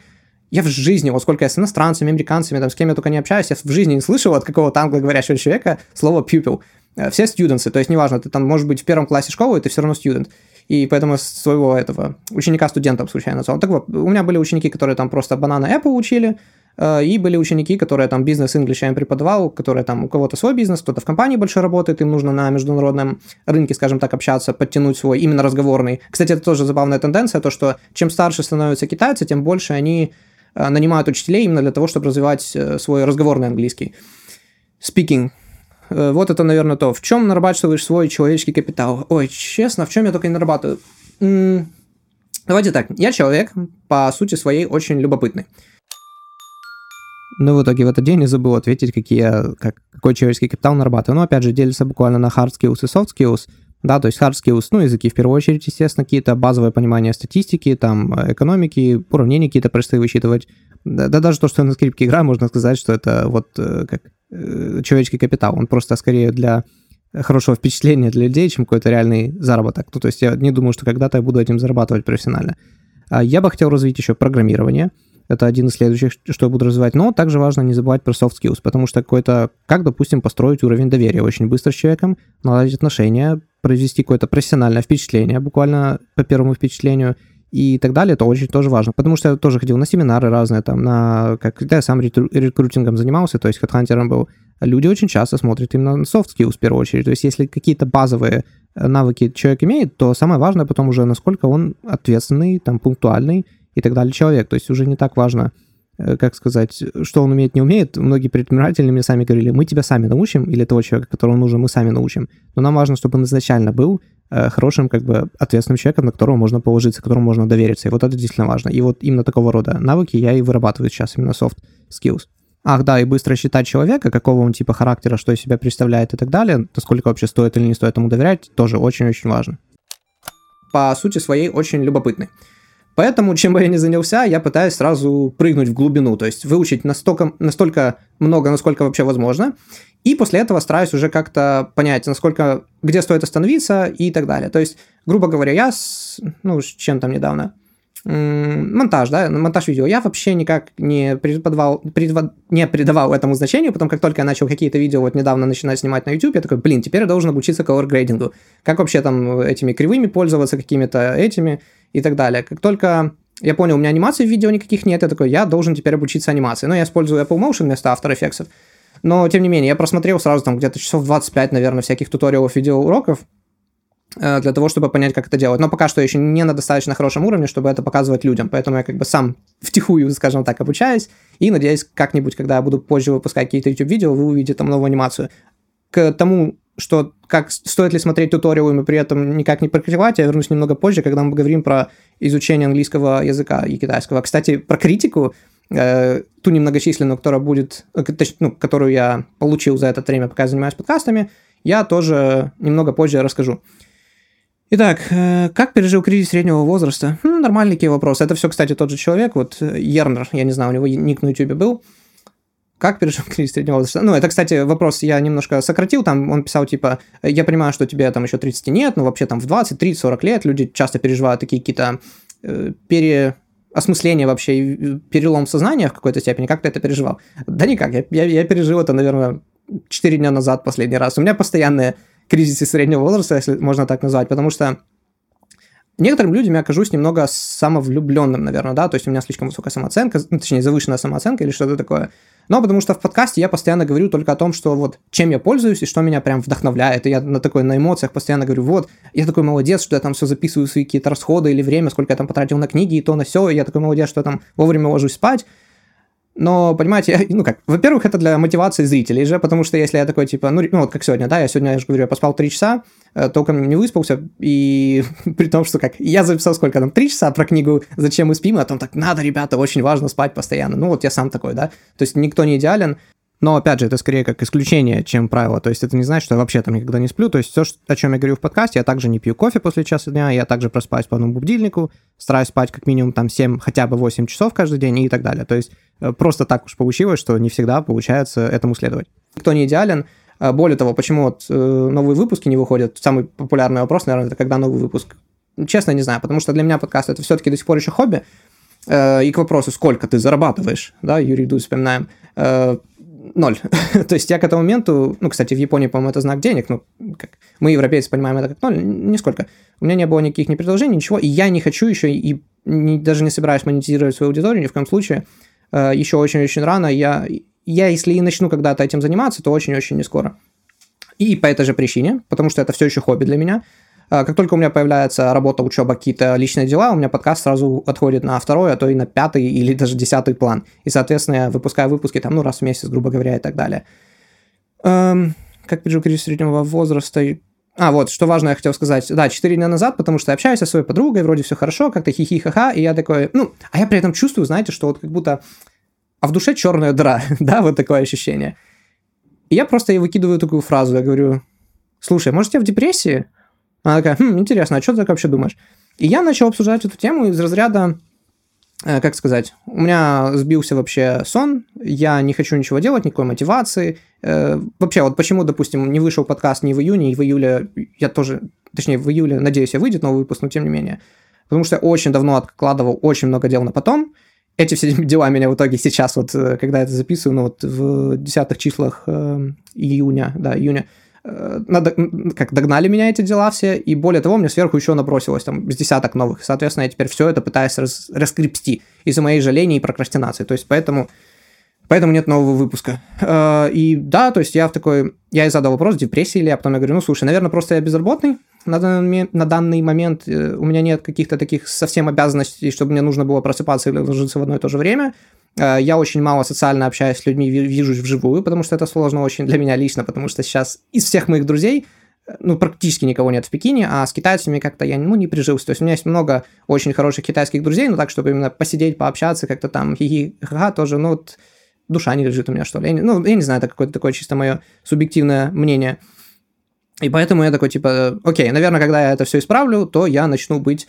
[0.51, 3.17] Я в жизни, вот сколько я с иностранцами, американцами, там, с кем я только не
[3.17, 6.59] общаюсь, я в жизни не слышал от какого-то англоговорящего человека слово pupil.
[6.95, 9.69] Э, все студенты, то есть неважно, ты там можешь быть в первом классе школы, ты
[9.69, 10.29] все равно студент
[10.67, 13.59] и поэтому своего этого ученика студентом случайно назвал.
[13.59, 16.37] Так вот, у меня были ученики, которые там просто банана Apple учили,
[16.77, 20.37] э, и были ученики, которые там бизнес English я им преподавал, которые там у кого-то
[20.37, 24.53] свой бизнес, кто-то в компании больше работает, им нужно на международном рынке, скажем так, общаться,
[24.53, 26.01] подтянуть свой именно разговорный.
[26.09, 30.13] Кстати, это тоже забавная тенденция, то, что чем старше становятся китайцы, тем больше они
[30.55, 33.93] э, нанимают учителей именно для того, чтобы развивать э, свой разговорный английский.
[34.81, 35.29] Speaking
[35.89, 36.93] вот это, наверное, то.
[36.93, 39.05] В чем нарабатываешь свой человеческий капитал?
[39.09, 40.79] Ой, честно, в чем я только не нарабатываю?
[41.19, 41.71] М-м-
[42.47, 42.87] давайте так.
[42.97, 43.51] Я человек,
[43.87, 45.45] по сути своей, очень любопытный.
[47.37, 51.17] Но в итоге в этот день я забыл ответить, какие как, какой человеческий капитал нарабатываю.
[51.17, 53.47] Но опять же, делится буквально на hard skills и soft skills.
[53.83, 57.75] Да, то есть hard skills, ну, языки в первую очередь, естественно, какие-то базовые понимания статистики,
[57.75, 60.47] там, экономики, уравнения какие-то простые высчитывать.
[60.85, 63.85] Да, да даже то, что я на скрипке играю, можно сказать, что это вот э,
[63.87, 64.01] как
[64.35, 65.55] Э, человеческий капитал.
[65.57, 66.63] Он просто скорее для
[67.13, 69.87] хорошего впечатления для людей, чем какой-то реальный заработок.
[69.93, 72.57] Ну, то есть я не думаю, что когда-то я буду этим зарабатывать профессионально.
[73.09, 74.91] А я бы хотел развить еще программирование.
[75.27, 76.93] Это один из следующих, что я буду развивать.
[76.93, 80.89] Но также важно не забывать про soft skills, потому что какой-то, как, допустим, построить уровень
[80.89, 87.15] доверия очень быстро с человеком, наладить отношения, произвести какое-то профессиональное впечатление, буквально по первому впечатлению–
[87.55, 88.91] и так далее, это очень тоже важно.
[88.91, 92.97] Потому что я тоже ходил на семинары разные, там, на, как, когда я сам рекрутингом
[92.97, 94.27] занимался, то есть хедхантером был,
[94.59, 97.05] люди очень часто смотрят именно на soft skills в первую очередь.
[97.05, 98.43] То есть если какие-то базовые
[98.75, 103.79] э, навыки человек имеет, то самое важное потом уже, насколько он ответственный, там, пунктуальный и
[103.79, 104.49] так далее человек.
[104.49, 105.53] То есть уже не так важно,
[105.97, 107.95] э, как сказать, что он умеет, не умеет.
[107.95, 111.69] Многие предприниматели мне сами говорили, мы тебя сами научим, или того человека, которого нужен, мы
[111.69, 112.27] сами научим.
[112.53, 116.61] Но нам важно, чтобы он изначально был хорошим, как бы, ответственным человеком, на которого можно
[116.61, 117.87] положиться, которому можно довериться.
[117.87, 118.69] И вот это действительно важно.
[118.69, 121.57] И вот именно такого рода навыки я и вырабатываю сейчас, именно soft
[121.89, 122.27] skills.
[122.67, 126.17] Ах, да, и быстро считать человека, какого он типа характера, что из себя представляет и
[126.17, 129.59] так далее, насколько вообще стоит или не стоит ему доверять, тоже очень-очень важно.
[130.73, 132.29] По сути своей очень любопытный.
[132.95, 136.85] Поэтому, чем бы я ни занялся, я пытаюсь сразу прыгнуть в глубину, то есть выучить
[136.85, 139.53] настолько, настолько много, насколько вообще возможно,
[140.05, 144.49] и после этого стараюсь уже как-то понять, насколько, где стоит остановиться и так далее.
[144.49, 147.53] То есть, грубо говоря, я, с, ну, чем там недавно,
[148.05, 153.89] монтаж, да, монтаж видео, я вообще никак не преподавал, препод, не придавал этому значению, потом
[153.89, 156.81] как только я начал какие-то видео вот недавно начинать снимать на YouTube, я такой, блин,
[156.83, 161.61] теперь я должен обучиться color грейдингу, как вообще там этими кривыми пользоваться, какими-то этими
[161.93, 162.43] и так далее.
[162.43, 165.75] Как только я понял, у меня анимаций в видео никаких нет, я такой, я должен
[165.75, 166.67] теперь обучиться анимации.
[166.67, 168.47] Но я использую Apple Motion вместо After Effects.
[169.03, 173.19] Но, тем не менее, я просмотрел сразу там где-то часов 25, наверное, всяких туториалов, видеоуроков,
[174.15, 175.59] для того, чтобы понять, как это делать.
[175.59, 178.49] Но пока что еще не на достаточно хорошем уровне, чтобы это показывать людям.
[178.49, 181.09] Поэтому я как бы сам втихую, скажем так, обучаюсь.
[181.39, 185.29] И надеюсь, как-нибудь, когда я буду позже выпускать какие-то YouTube-видео, вы увидите там новую анимацию.
[185.91, 190.25] К тому, что как стоит ли смотреть туториалы и при этом никак не практиковать, я
[190.25, 194.21] вернусь немного позже, когда мы поговорим про изучение английского языка и китайского.
[194.21, 195.33] Кстати, про критику
[195.69, 198.03] э, ту немногочисленную, которая будет, э,
[198.39, 201.31] ну, которую я получил за это время, пока я занимаюсь подкастами,
[201.63, 203.61] я тоже немного позже расскажу.
[204.71, 207.19] Итак, э, как пережил кризис среднего возраста?
[207.21, 208.21] Хм, нормальненький вопрос.
[208.21, 211.21] Это все, кстати, тот же человек, вот э, Ернер, я не знаю, у него ник
[211.21, 211.83] на YouTube был.
[212.79, 214.01] Как пережил кризис среднего возраста?
[214.01, 218.09] Ну, это, кстати, вопрос я немножко сократил, там он писал, типа, я понимаю, что тебе
[218.09, 221.41] там еще 30 нет, но вообще там в 20, 30, 40 лет люди часто переживают
[221.41, 221.99] такие какие-то
[222.41, 226.47] э, переосмысления вообще, перелом сознания в какой-то степени.
[226.47, 227.19] Как ты это переживал?
[227.45, 229.41] Да никак, я, я, я пережил это, наверное,
[229.89, 231.19] 4 дня назад последний раз.
[231.19, 231.93] У меня постоянные
[232.27, 234.79] кризисе среднего возраста, если можно так назвать, потому что
[235.97, 240.19] некоторым людям я окажусь немного самовлюбленным, наверное, да, то есть у меня слишком высокая самооценка,
[240.29, 242.11] ну, точнее, завышенная самооценка или что-то такое.
[242.47, 245.39] Но потому что в подкасте я постоянно говорю только о том, что вот чем я
[245.39, 247.07] пользуюсь и что меня прям вдохновляет.
[247.07, 250.13] И я на такой, на эмоциях постоянно говорю, вот, я такой молодец, что я там
[250.13, 253.15] все записываю свои какие-то расходы или время, сколько я там потратил на книги и то
[253.15, 255.45] на все, и я такой молодец, что я там вовремя ложусь спать.
[256.35, 260.05] Но, понимаете, я, ну как, во-первых, это для мотивации зрителей же, потому что если я
[260.05, 262.33] такой, типа, ну, ну вот как сегодня, да, я сегодня, я же говорю, я поспал
[262.33, 265.03] 3 часа, э, толком не выспался, и
[265.37, 268.57] при том, что как, я записал сколько там, 3 часа про книгу «Зачем мы спим»,
[268.57, 270.75] а там так, надо, ребята, очень важно спать постоянно.
[270.75, 271.67] Ну вот я сам такой, да,
[271.97, 272.97] то есть никто не идеален,
[273.41, 275.59] но, опять же, это скорее как исключение, чем правило.
[275.59, 277.29] То есть это не значит, что я вообще там никогда не сплю.
[277.29, 279.83] То есть все, о чем я говорю в подкасте, я также не пью кофе после
[279.83, 283.87] часа дня, я также проспаюсь по одному будильнику, стараюсь спать как минимум там 7, хотя
[283.87, 285.45] бы 8 часов каждый день и так далее.
[285.45, 289.07] То есть э, просто так уж получилось, что не всегда получается этому следовать.
[289.35, 290.05] Никто не идеален.
[290.39, 292.97] Э, более того, почему вот э, новые выпуски не выходят?
[293.01, 295.17] Самый популярный вопрос, наверное, это когда новый выпуск.
[295.67, 298.23] Честно, не знаю, потому что для меня подкаст это все-таки до сих пор еще хобби.
[298.87, 302.07] И к вопросу, сколько ты зарабатываешь, да, Юрий Ду вспоминаем
[303.35, 303.57] ноль.
[304.07, 306.83] То есть я к этому моменту, ну, кстати, в Японии, по-моему, это знак денег, ну,
[307.17, 309.47] как мы, европейцы, понимаем это как ноль, нисколько.
[309.79, 312.97] У меня не было никаких ни предложений, ничего, и я не хочу еще, и не,
[312.97, 315.25] даже не собираюсь монетизировать свою аудиторию ни в коем случае.
[315.71, 316.87] Э, еще очень-очень рано.
[316.87, 317.27] Я,
[317.65, 320.37] я, если и начну когда-то этим заниматься, то очень-очень не скоро.
[321.17, 323.63] И по этой же причине, потому что это все еще хобби для меня–
[324.09, 328.23] как только у меня появляется работа, учеба, какие-то личные дела, у меня подкаст сразу отходит
[328.23, 330.65] на второй, а то и на пятый или даже десятый план.
[330.83, 333.85] И, соответственно, я выпускаю выпуски там, ну, раз в месяц, грубо говоря, и так далее.
[334.83, 335.33] Эм,
[335.65, 337.21] как пережил кризис среднего возраста?
[337.77, 339.07] А, вот, что важно, я хотел сказать.
[339.09, 342.11] Да, 4 дня назад, потому что я общаюсь со своей подругой, вроде все хорошо, как-то
[342.11, 345.41] хихи-ха-ха, и я такой, ну, а я при этом чувствую, знаете, что вот как будто,
[346.21, 348.55] а в душе черная дыра, да, вот такое ощущение.
[349.49, 351.41] И я просто ей выкидываю такую фразу, я говорю,
[351.99, 353.25] слушай, может, я в депрессии?
[353.85, 355.55] Она такая, хм, интересно, а что ты так вообще думаешь?
[355.99, 357.99] И я начал обсуждать эту тему из разряда,
[358.83, 363.99] э, как сказать, у меня сбился вообще сон, я не хочу ничего делать, никакой мотивации.
[364.23, 367.67] Э, вообще, вот почему, допустим, не вышел подкаст ни в июне, и в июле
[367.99, 368.41] я тоже,
[368.75, 370.99] точнее, в июле, надеюсь, я выйдет новый выпуск, но тем не менее.
[371.47, 374.15] Потому что я очень давно откладывал очень много дел на потом.
[374.57, 377.63] Эти все дела меня в итоге сейчас, вот э, когда я это записываю, ну вот
[377.63, 379.03] в десятых числах
[379.75, 381.95] июня, да, июня, Э, надо,
[382.35, 385.75] как догнали меня эти дела все, и более того, мне сверху еще набросилось там с
[385.75, 386.43] десяток новых.
[386.43, 390.43] Соответственно, я теперь все это пытаюсь рас, раскрепсти из-за моей жаления и прокрастинации.
[390.43, 391.09] То есть, поэтому,
[391.87, 393.01] поэтому нет нового выпуска.
[393.21, 395.15] Э, и да, то есть я в такой...
[395.31, 397.81] Я и задал вопрос, депрессии или я, потом я говорю, ну, слушай, наверное, просто я
[397.81, 402.93] безработный, на данный, на данный момент э, у меня нет каких-то таких совсем обязанностей, чтобы
[402.93, 405.13] мне нужно было просыпаться или ложиться в одно и то же время.
[405.57, 409.45] Э, я очень мало социально общаюсь с людьми, вижусь вживую, потому что это сложно очень
[409.45, 411.85] для меня лично, потому что сейчас из всех моих друзей
[412.39, 415.67] ну, практически никого нет в Пекине, а с китайцами как-то я, ну, не прижился.
[415.67, 418.97] То есть у меня есть много очень хороших китайских друзей, но так, чтобы именно посидеть,
[418.97, 421.37] пообщаться, как-то там хихи-ха тоже, ну, вот
[421.87, 422.87] душа не лежит у меня, что ли.
[422.87, 425.97] Я не, ну, я не знаю, это какое-то такое чисто мое субъективное мнение.
[427.01, 430.59] И поэтому я такой, типа, окей, наверное, когда я это все исправлю, то я начну
[430.59, 430.87] быть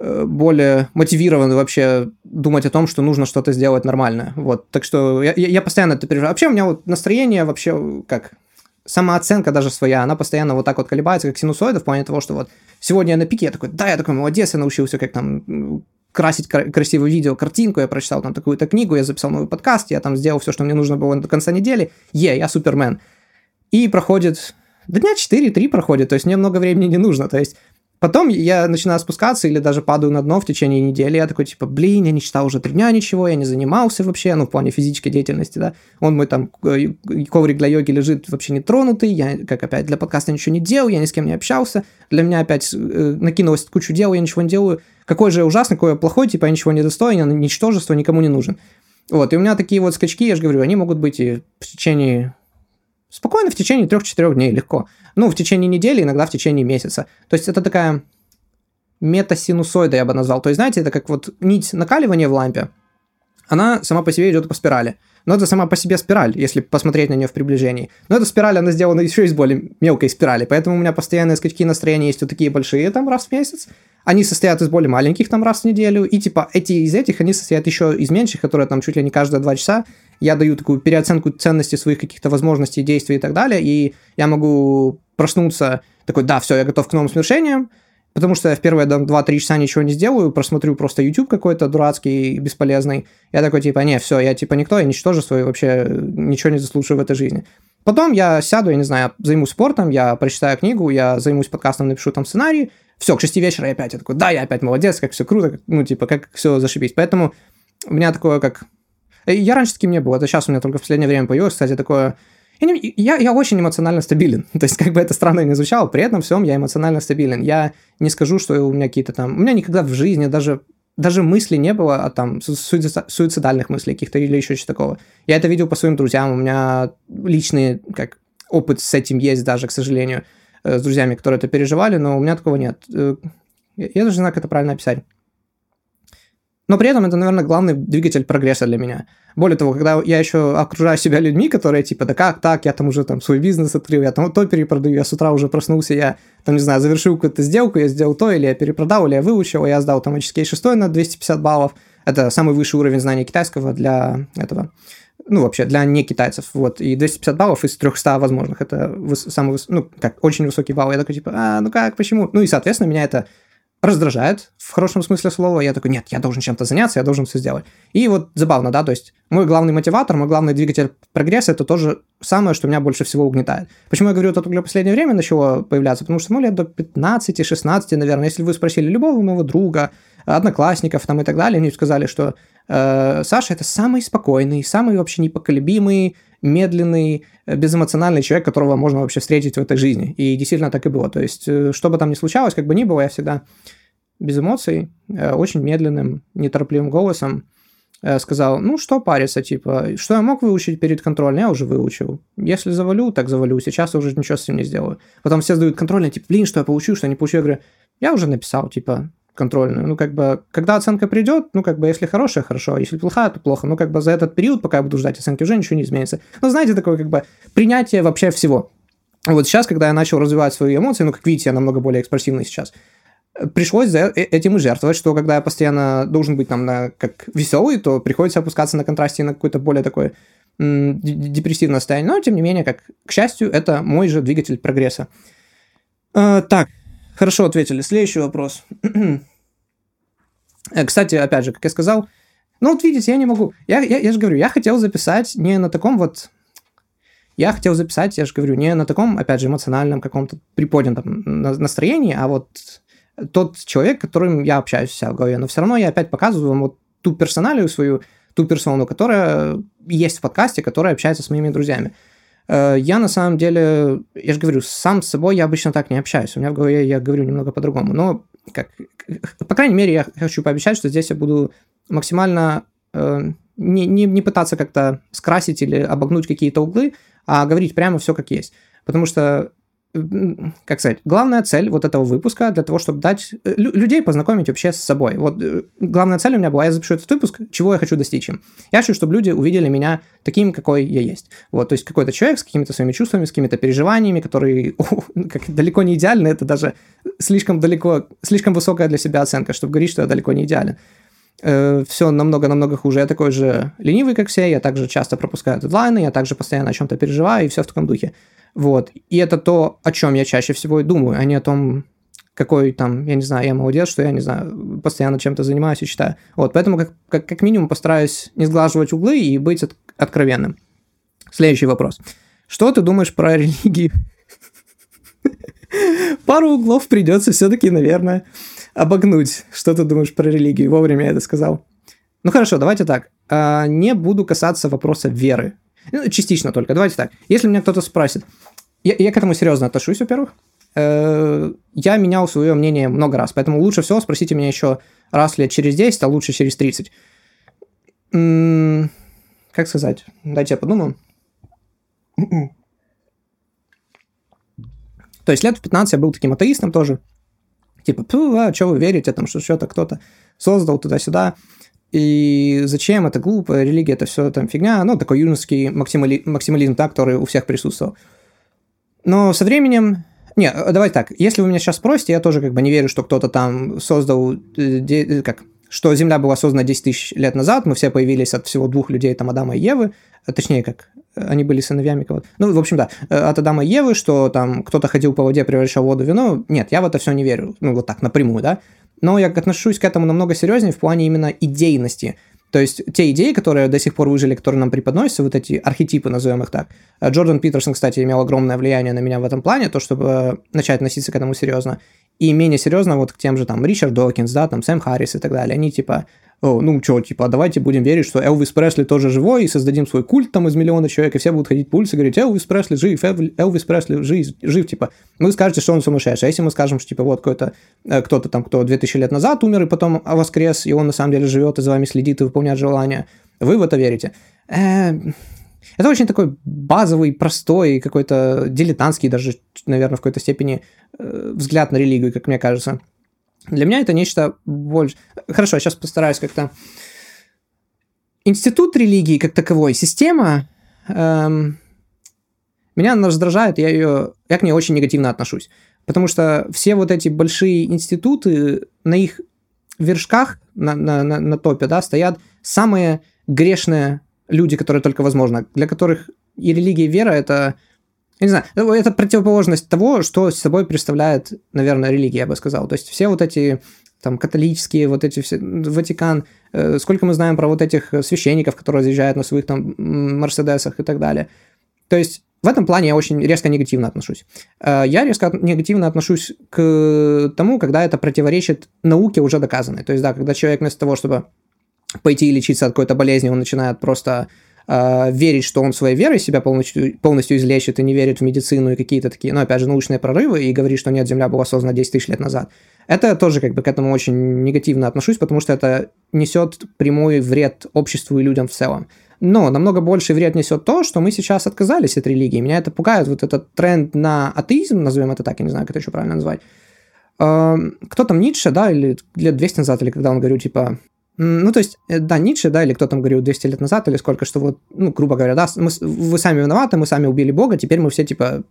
[0.00, 4.32] э, более мотивирован вообще думать о том, что нужно что-то сделать нормальное.
[4.36, 6.30] Вот, так что я, я постоянно это переживаю.
[6.30, 8.32] Вообще у меня вот настроение вообще как
[8.86, 12.34] самооценка даже своя, она постоянно вот так вот колебается, как синусоида, в плане того, что
[12.34, 12.48] вот
[12.80, 16.48] сегодня я на пике, я такой, да, я такой молодец, я научился как там красить
[16.48, 20.40] красивое видео, картинку, я прочитал там такую-то книгу, я записал новый подкаст, я там сделал
[20.40, 23.00] все, что мне нужно было до конца недели, е, я супермен.
[23.70, 24.54] И проходит
[24.88, 27.56] да дня 4-3 проходит, то есть мне много времени не нужно, то есть
[28.00, 31.18] Потом я начинаю спускаться или даже падаю на дно в течение недели.
[31.18, 34.34] Я такой, типа, блин, я не читал уже три дня ничего, я не занимался вообще,
[34.36, 35.74] ну, в плане физической деятельности, да.
[36.00, 36.94] Он мой там э,
[37.28, 40.88] коврик для йоги лежит вообще не тронутый, я, как опять, для подкаста ничего не делал,
[40.88, 41.84] я ни с кем не общался.
[42.10, 44.80] Для меня опять э, накинулось кучу дел, я ничего не делаю.
[45.10, 48.60] Какой же ужасный, какой плохой, типа, я ничего не достоин, ничтожество, никому не нужен.
[49.10, 51.66] Вот, и у меня такие вот скачки, я же говорю, они могут быть и в
[51.66, 52.36] течение
[53.08, 54.86] Спокойно в течение 3-4 дней, легко.
[55.16, 57.06] Ну, в течение недели, иногда в течение месяца.
[57.28, 58.04] То есть это такая
[59.00, 60.40] метасинусоида, я бы назвал.
[60.40, 62.68] То есть, знаете, это как вот нить накаливания в лампе.
[63.48, 64.96] она сама по себе идет по спирали.
[65.26, 67.90] Но это сама по себе спираль, если посмотреть на нее в приближении.
[68.08, 71.64] Но эта спираль, она сделана еще из более мелкой спирали, поэтому у меня постоянные скачки
[71.64, 73.68] настроения есть вот такие большие там раз в месяц,
[74.04, 77.32] они состоят из более маленьких там раз в неделю, и типа эти из этих, они
[77.32, 79.84] состоят еще из меньших, которые там чуть ли не каждые два часа.
[80.20, 85.00] Я даю такую переоценку ценности своих каких-то возможностей, действий и так далее, и я могу
[85.16, 87.70] проснуться такой, да, все, я готов к новым свершениям,
[88.14, 92.38] потому что я в первые 2-3 часа ничего не сделаю, просмотрю просто YouTube какой-то дурацкий,
[92.38, 93.06] бесполезный.
[93.32, 97.00] Я такой, типа, не, все, я типа никто, я ничтожество, и вообще ничего не заслуживаю
[97.00, 97.44] в этой жизни.
[97.84, 102.12] Потом я сяду, я не знаю, займусь спортом, я прочитаю книгу, я займусь подкастом, напишу
[102.12, 105.12] там сценарий, все, к 6 вечера я опять я такой, да, я опять молодец, как
[105.12, 106.92] все круто, как, ну, типа, как все зашибись.
[106.92, 107.32] Поэтому
[107.86, 108.64] у меня такое, как...
[109.24, 111.54] Э, я раньше таким не был, это сейчас у меня только в последнее время появилось,
[111.54, 112.16] кстати, такое...
[112.60, 114.46] Я, я, очень эмоционально стабилен.
[114.52, 117.42] То есть, как бы это странно не звучало, при этом всем я эмоционально стабилен.
[117.42, 119.36] Я не скажу, что у меня какие-то там...
[119.36, 120.60] У меня никогда в жизни даже
[120.96, 124.98] даже мысли не было, а там суицидальных мыслей каких-то или еще чего-то такого.
[125.26, 128.18] Я это видел по своим друзьям, у меня личный как
[128.50, 130.24] опыт с этим есть даже, к сожалению.
[130.62, 132.84] Э, с друзьями, которые это переживали, но у меня такого нет.
[132.92, 133.16] Э,
[133.76, 135.04] я даже не знаю, как это правильно описать.
[136.68, 139.06] Но при этом это, наверное, главный двигатель прогресса для меня.
[139.36, 142.88] Более того, когда я еще окружаю себя людьми, которые типа, да как так, я там
[142.88, 146.16] уже там свой бизнес открыл, я там то перепродаю, я с утра уже проснулся, я
[146.44, 149.66] там, не знаю, завершил какую-то сделку, я сделал то, или я перепродал, или я выучил,
[149.66, 151.74] я сдал там HSK 6 на 250 баллов.
[152.04, 154.72] Это самый высший уровень знания китайского для этого.
[155.28, 159.88] Ну, вообще, для не китайцев, вот, и 250 баллов из 300 возможных, это самый, ну,
[160.00, 162.28] как, очень высокий балл, я такой, типа, а, ну как, почему?
[162.32, 163.26] Ну, и, соответственно, меня это
[163.82, 165.60] раздражает в хорошем смысле слова.
[165.60, 167.64] Я такой, нет, я должен чем-то заняться, я должен все сделать.
[167.92, 172.02] И вот забавно, да, то есть мой главный мотиватор, мой главный двигатель прогресса, это тоже
[172.20, 173.68] самое, что меня больше всего угнетает.
[173.88, 176.04] Почему я говорю, это только последнее время начало появляться?
[176.04, 179.90] Потому что, ну, лет до 15-16, наверное, если вы спросили любого моего друга,
[180.26, 182.34] одноклассников там и так далее, они сказали, что
[182.68, 189.20] э, Саша это самый спокойный, самый вообще непоколебимый, медленный, э, безэмоциональный человек, которого можно вообще
[189.20, 190.14] встретить в этой жизни.
[190.16, 191.10] И действительно так и было.
[191.10, 193.42] То есть, э, что бы там ни случалось, как бы ни было, я всегда
[194.18, 197.44] без эмоций, э, очень медленным, неторопливым голосом
[198.18, 202.22] сказал, ну что париться, типа, что я мог выучить перед контрольной, я уже выучил.
[202.38, 204.98] Если завалю, так завалю, сейчас уже ничего с этим не сделаю.
[205.22, 207.36] Потом все сдают контрольные, типа, блин, что я получу, что я не получу.
[207.36, 207.58] Я говорю,
[208.00, 209.86] я уже написал, типа, контрольную.
[209.86, 213.30] Ну, как бы, когда оценка придет, ну, как бы, если хорошая, хорошо, а если плохая,
[213.30, 213.66] то плохо.
[213.66, 216.20] Ну, как бы, за этот период, пока я буду ждать оценки, уже ничего не изменится.
[216.42, 217.22] Ну, знаете, такое, как бы,
[217.54, 218.70] принятие вообще всего.
[219.26, 222.44] Вот сейчас, когда я начал развивать свои эмоции, ну, как видите, я намного более экспрессивный
[222.44, 222.72] сейчас,
[223.54, 227.28] пришлось за э, этим и жертвовать, что когда я постоянно должен быть там на, как
[227.34, 230.12] веселый, то приходится опускаться на контрасте на какой-то более такой
[230.58, 232.12] депрессивное состояние.
[232.12, 235.08] Но, тем не менее, как, к счастью, это мой же двигатель прогресса.
[236.14, 236.68] Э, так,
[237.16, 237.80] хорошо ответили.
[237.80, 238.64] Следующий вопрос.
[240.72, 242.08] Э, кстати, опять же, как я сказал,
[242.60, 243.54] ну вот видите, я не могу.
[243.66, 246.30] Я, я, я же говорю, я хотел записать не на таком вот...
[247.36, 252.14] Я хотел записать, я же говорю, не на таком, опять же, эмоциональном каком-то приподнятом настроении,
[252.14, 252.48] а вот
[253.32, 255.38] тот человек, которым я общаюсь вся в голове.
[255.38, 258.02] Но все равно я опять показываю вам вот ту персоналию свою,
[258.34, 261.94] ту персону, которая есть в подкасте, которая общается с моими друзьями.
[262.50, 265.98] Э, я на самом деле, я же говорю, сам с собой я обычно так не
[265.98, 266.36] общаюсь.
[266.36, 267.92] У меня в голове я говорю немного по-другому.
[267.94, 268.70] Но как,
[269.46, 271.52] по крайней мере, я хочу пообещать, что здесь я буду
[271.88, 273.20] максимально э,
[273.56, 278.32] не, не, не пытаться как-то скрасить или обогнуть какие-то углы, а говорить прямо все как
[278.32, 278.52] есть.
[278.84, 279.52] Потому что
[279.92, 284.72] как сказать, главная цель вот этого выпуска для того, чтобы дать э, людей познакомить вообще
[284.72, 285.16] с собой.
[285.16, 288.28] Вот э, главная цель у меня была, я запишу этот выпуск, чего я хочу достичь
[288.28, 288.40] им.
[288.70, 291.30] Я хочу, чтобы люди увидели меня таким, какой я есть.
[291.50, 295.42] Вот, то есть какой-то человек с какими-то своими чувствами, с какими-то переживаниями, которые о, как,
[295.48, 296.74] далеко не идеальны, это даже
[297.18, 300.76] слишком далеко, слишком высокая для себя оценка, чтобы говорить, что я далеко не идеален.
[301.42, 303.00] Э, все намного-намного хуже.
[303.00, 306.74] Я такой же ленивый, как все, я также часто пропускаю дедлайны, я также постоянно о
[306.74, 308.12] чем-то переживаю, и все в таком духе.
[308.54, 308.90] Вот.
[309.08, 311.84] И это то, о чем я чаще всего и думаю, а не о том,
[312.34, 315.86] какой там, я не знаю, я молодец, что я, не знаю, постоянно чем-то занимаюсь и
[315.86, 316.16] читаю.
[316.36, 320.56] Вот, поэтому как, как, как минимум постараюсь не сглаживать углы и быть от, откровенным.
[321.30, 322.00] Следующий вопрос.
[322.46, 323.92] Что ты думаешь про религию?
[326.26, 328.24] Пару углов придется все-таки, наверное,
[328.74, 329.44] обогнуть.
[329.52, 330.70] Что ты думаешь про религию?
[330.70, 331.66] Вовремя я это сказал.
[332.22, 333.10] Ну хорошо, давайте так.
[333.28, 335.54] А, не буду касаться вопроса веры.
[335.92, 336.74] Ну, частично только.
[336.74, 337.12] Давайте так.
[337.28, 338.24] Если меня кто-то спросит,
[338.84, 340.34] я, я к этому серьезно отношусь, во-первых.
[340.74, 344.78] Э, я менял свое мнение много раз, поэтому лучше всего спросите меня еще
[345.10, 346.90] раз лет через 10, а лучше через 30.
[348.12, 348.90] М-м,
[349.52, 350.04] как сказать?
[350.24, 350.96] Дайте я подумаю.
[355.24, 357.00] То есть лет в 15 я был таким атеистом тоже.
[357.84, 358.04] Типа,
[358.38, 360.00] а что вы верите, там, что что-то кто-то
[360.38, 361.34] создал туда-сюда.
[361.92, 366.22] И зачем это глупо, религия это все там фигня, ну, такой юношеский максимали...
[366.24, 367.96] максимализм, да, который у всех присутствовал.
[369.04, 370.04] Но со временем
[370.36, 373.02] не, давай так, если вы меня сейчас спросите, я тоже как бы не верю, что
[373.02, 377.90] кто-то там создал, э, как, что Земля была создана 10 тысяч лет назад, мы все
[377.90, 379.92] появились от всего двух людей, там, Адама и Евы,
[380.24, 382.26] а точнее, как, они были сыновьями кого-то.
[382.38, 385.44] Ну, в общем, да, э, от Адама и Евы, что там кто-то ходил по воде,
[385.44, 386.44] превращал воду в вино.
[386.48, 388.58] Нет, я в это все не верю, ну, вот так, напрямую, да.
[389.00, 392.16] Но я отношусь к этому намного серьезнее в плане именно идейности.
[392.50, 396.10] То есть те идеи, которые до сих пор выжили, которые нам преподносятся, вот эти архетипы,
[396.10, 396.68] назовем их так.
[397.00, 400.36] Э, Джордан Питерсон, кстати, имел огромное влияние на меня в этом плане, то, чтобы э,
[400.52, 401.78] начать относиться к этому серьезно.
[402.18, 405.18] И менее серьезно вот к тем же там Ричард Докинс, да, там Сэм Харрис и
[405.18, 405.54] так далее.
[405.54, 406.06] Они типа
[406.42, 410.32] ну что, типа, давайте будем верить, что Элвис Пресли тоже живой, и создадим свой культ
[410.32, 413.04] там из миллиона человек, и все будут ходить по улице и говорить, Элвис Пресли жив,
[413.04, 414.90] Элвис Пресли жив, жив, типа.
[415.18, 417.52] Вы скажете, что он сумасшедший, а если мы скажем, что, типа, вот какой-то,
[417.84, 421.12] э, кто-то там, кто 2000 лет назад умер, и потом воскрес, и он на самом
[421.12, 423.06] деле живет, и за вами следит, и выполняет желания,
[423.38, 424.12] вы в это верите.
[424.48, 424.92] Э,
[425.76, 429.34] это очень такой базовый, простой, какой-то дилетантский даже,
[429.66, 430.62] наверное, в какой-то степени
[430.98, 432.80] э, взгляд на религию, как мне кажется.
[433.50, 434.96] Для меня это нечто больше...
[435.28, 436.50] Хорошо, я сейчас постараюсь как-то...
[438.24, 440.48] Институт религии как таковой, система,
[440.88, 441.58] эм,
[442.76, 445.48] меня она раздражает, я, ее, я к ней очень негативно отношусь.
[445.86, 449.20] Потому что все вот эти большие институты, на их
[449.78, 455.66] вершках, на, на, на, на топе, да, стоят самые грешные люди, которые только возможно, для
[455.66, 457.54] которых и религия, и вера– это
[458.20, 462.68] я не знаю, ну, это противоположность того, что собой представляет, наверное, религия, я бы сказал.
[462.68, 463.60] То есть все вот эти
[464.02, 468.80] там католические, вот эти все, Ватикан, э, сколько мы знаем про вот этих священников, которые
[468.80, 471.28] разъезжают на своих там Мерседесах и так далее.
[471.88, 474.24] То есть в этом плане я очень резко негативно отношусь.
[474.60, 479.84] Э, я резко негативно отношусь к тому, когда это противоречит науке уже доказанной.
[479.84, 481.24] То есть, да, когда человек вместо того, чтобы
[482.02, 484.28] пойти и лечиться от какой-то болезни, он начинает просто
[484.70, 488.70] э, верить, что он своей верой себя полностью, полностью излечит и не верит в медицину
[488.70, 491.72] и какие-то такие, ну, опять же, научные прорывы, и говорит, что нет, Земля была создана
[491.72, 492.50] 10 тысяч лет назад.
[492.86, 497.66] Это тоже как бы к этому очень негативно отношусь, потому что это несет прямой вред
[497.72, 498.86] обществу и людям в целом.
[499.18, 502.40] Но намного больше вред несет то, что мы сейчас отказались от религии.
[502.40, 505.70] Меня это пугает, вот этот тренд на атеизм, назовем это так, я не знаю, как
[505.70, 506.40] это еще правильно назвать.
[507.18, 510.78] Эм, кто там, Ницше, да, или лет 200 назад, или когда он говорил, типа,
[511.16, 513.96] ну, то есть, э, да, Ницше, да, или кто там говорил 200 лет назад, или
[513.96, 517.56] сколько, что вот, ну, грубо говоря, да, мы, вы сами виноваты, мы сами убили Бога,
[517.56, 518.42] теперь мы все, типа,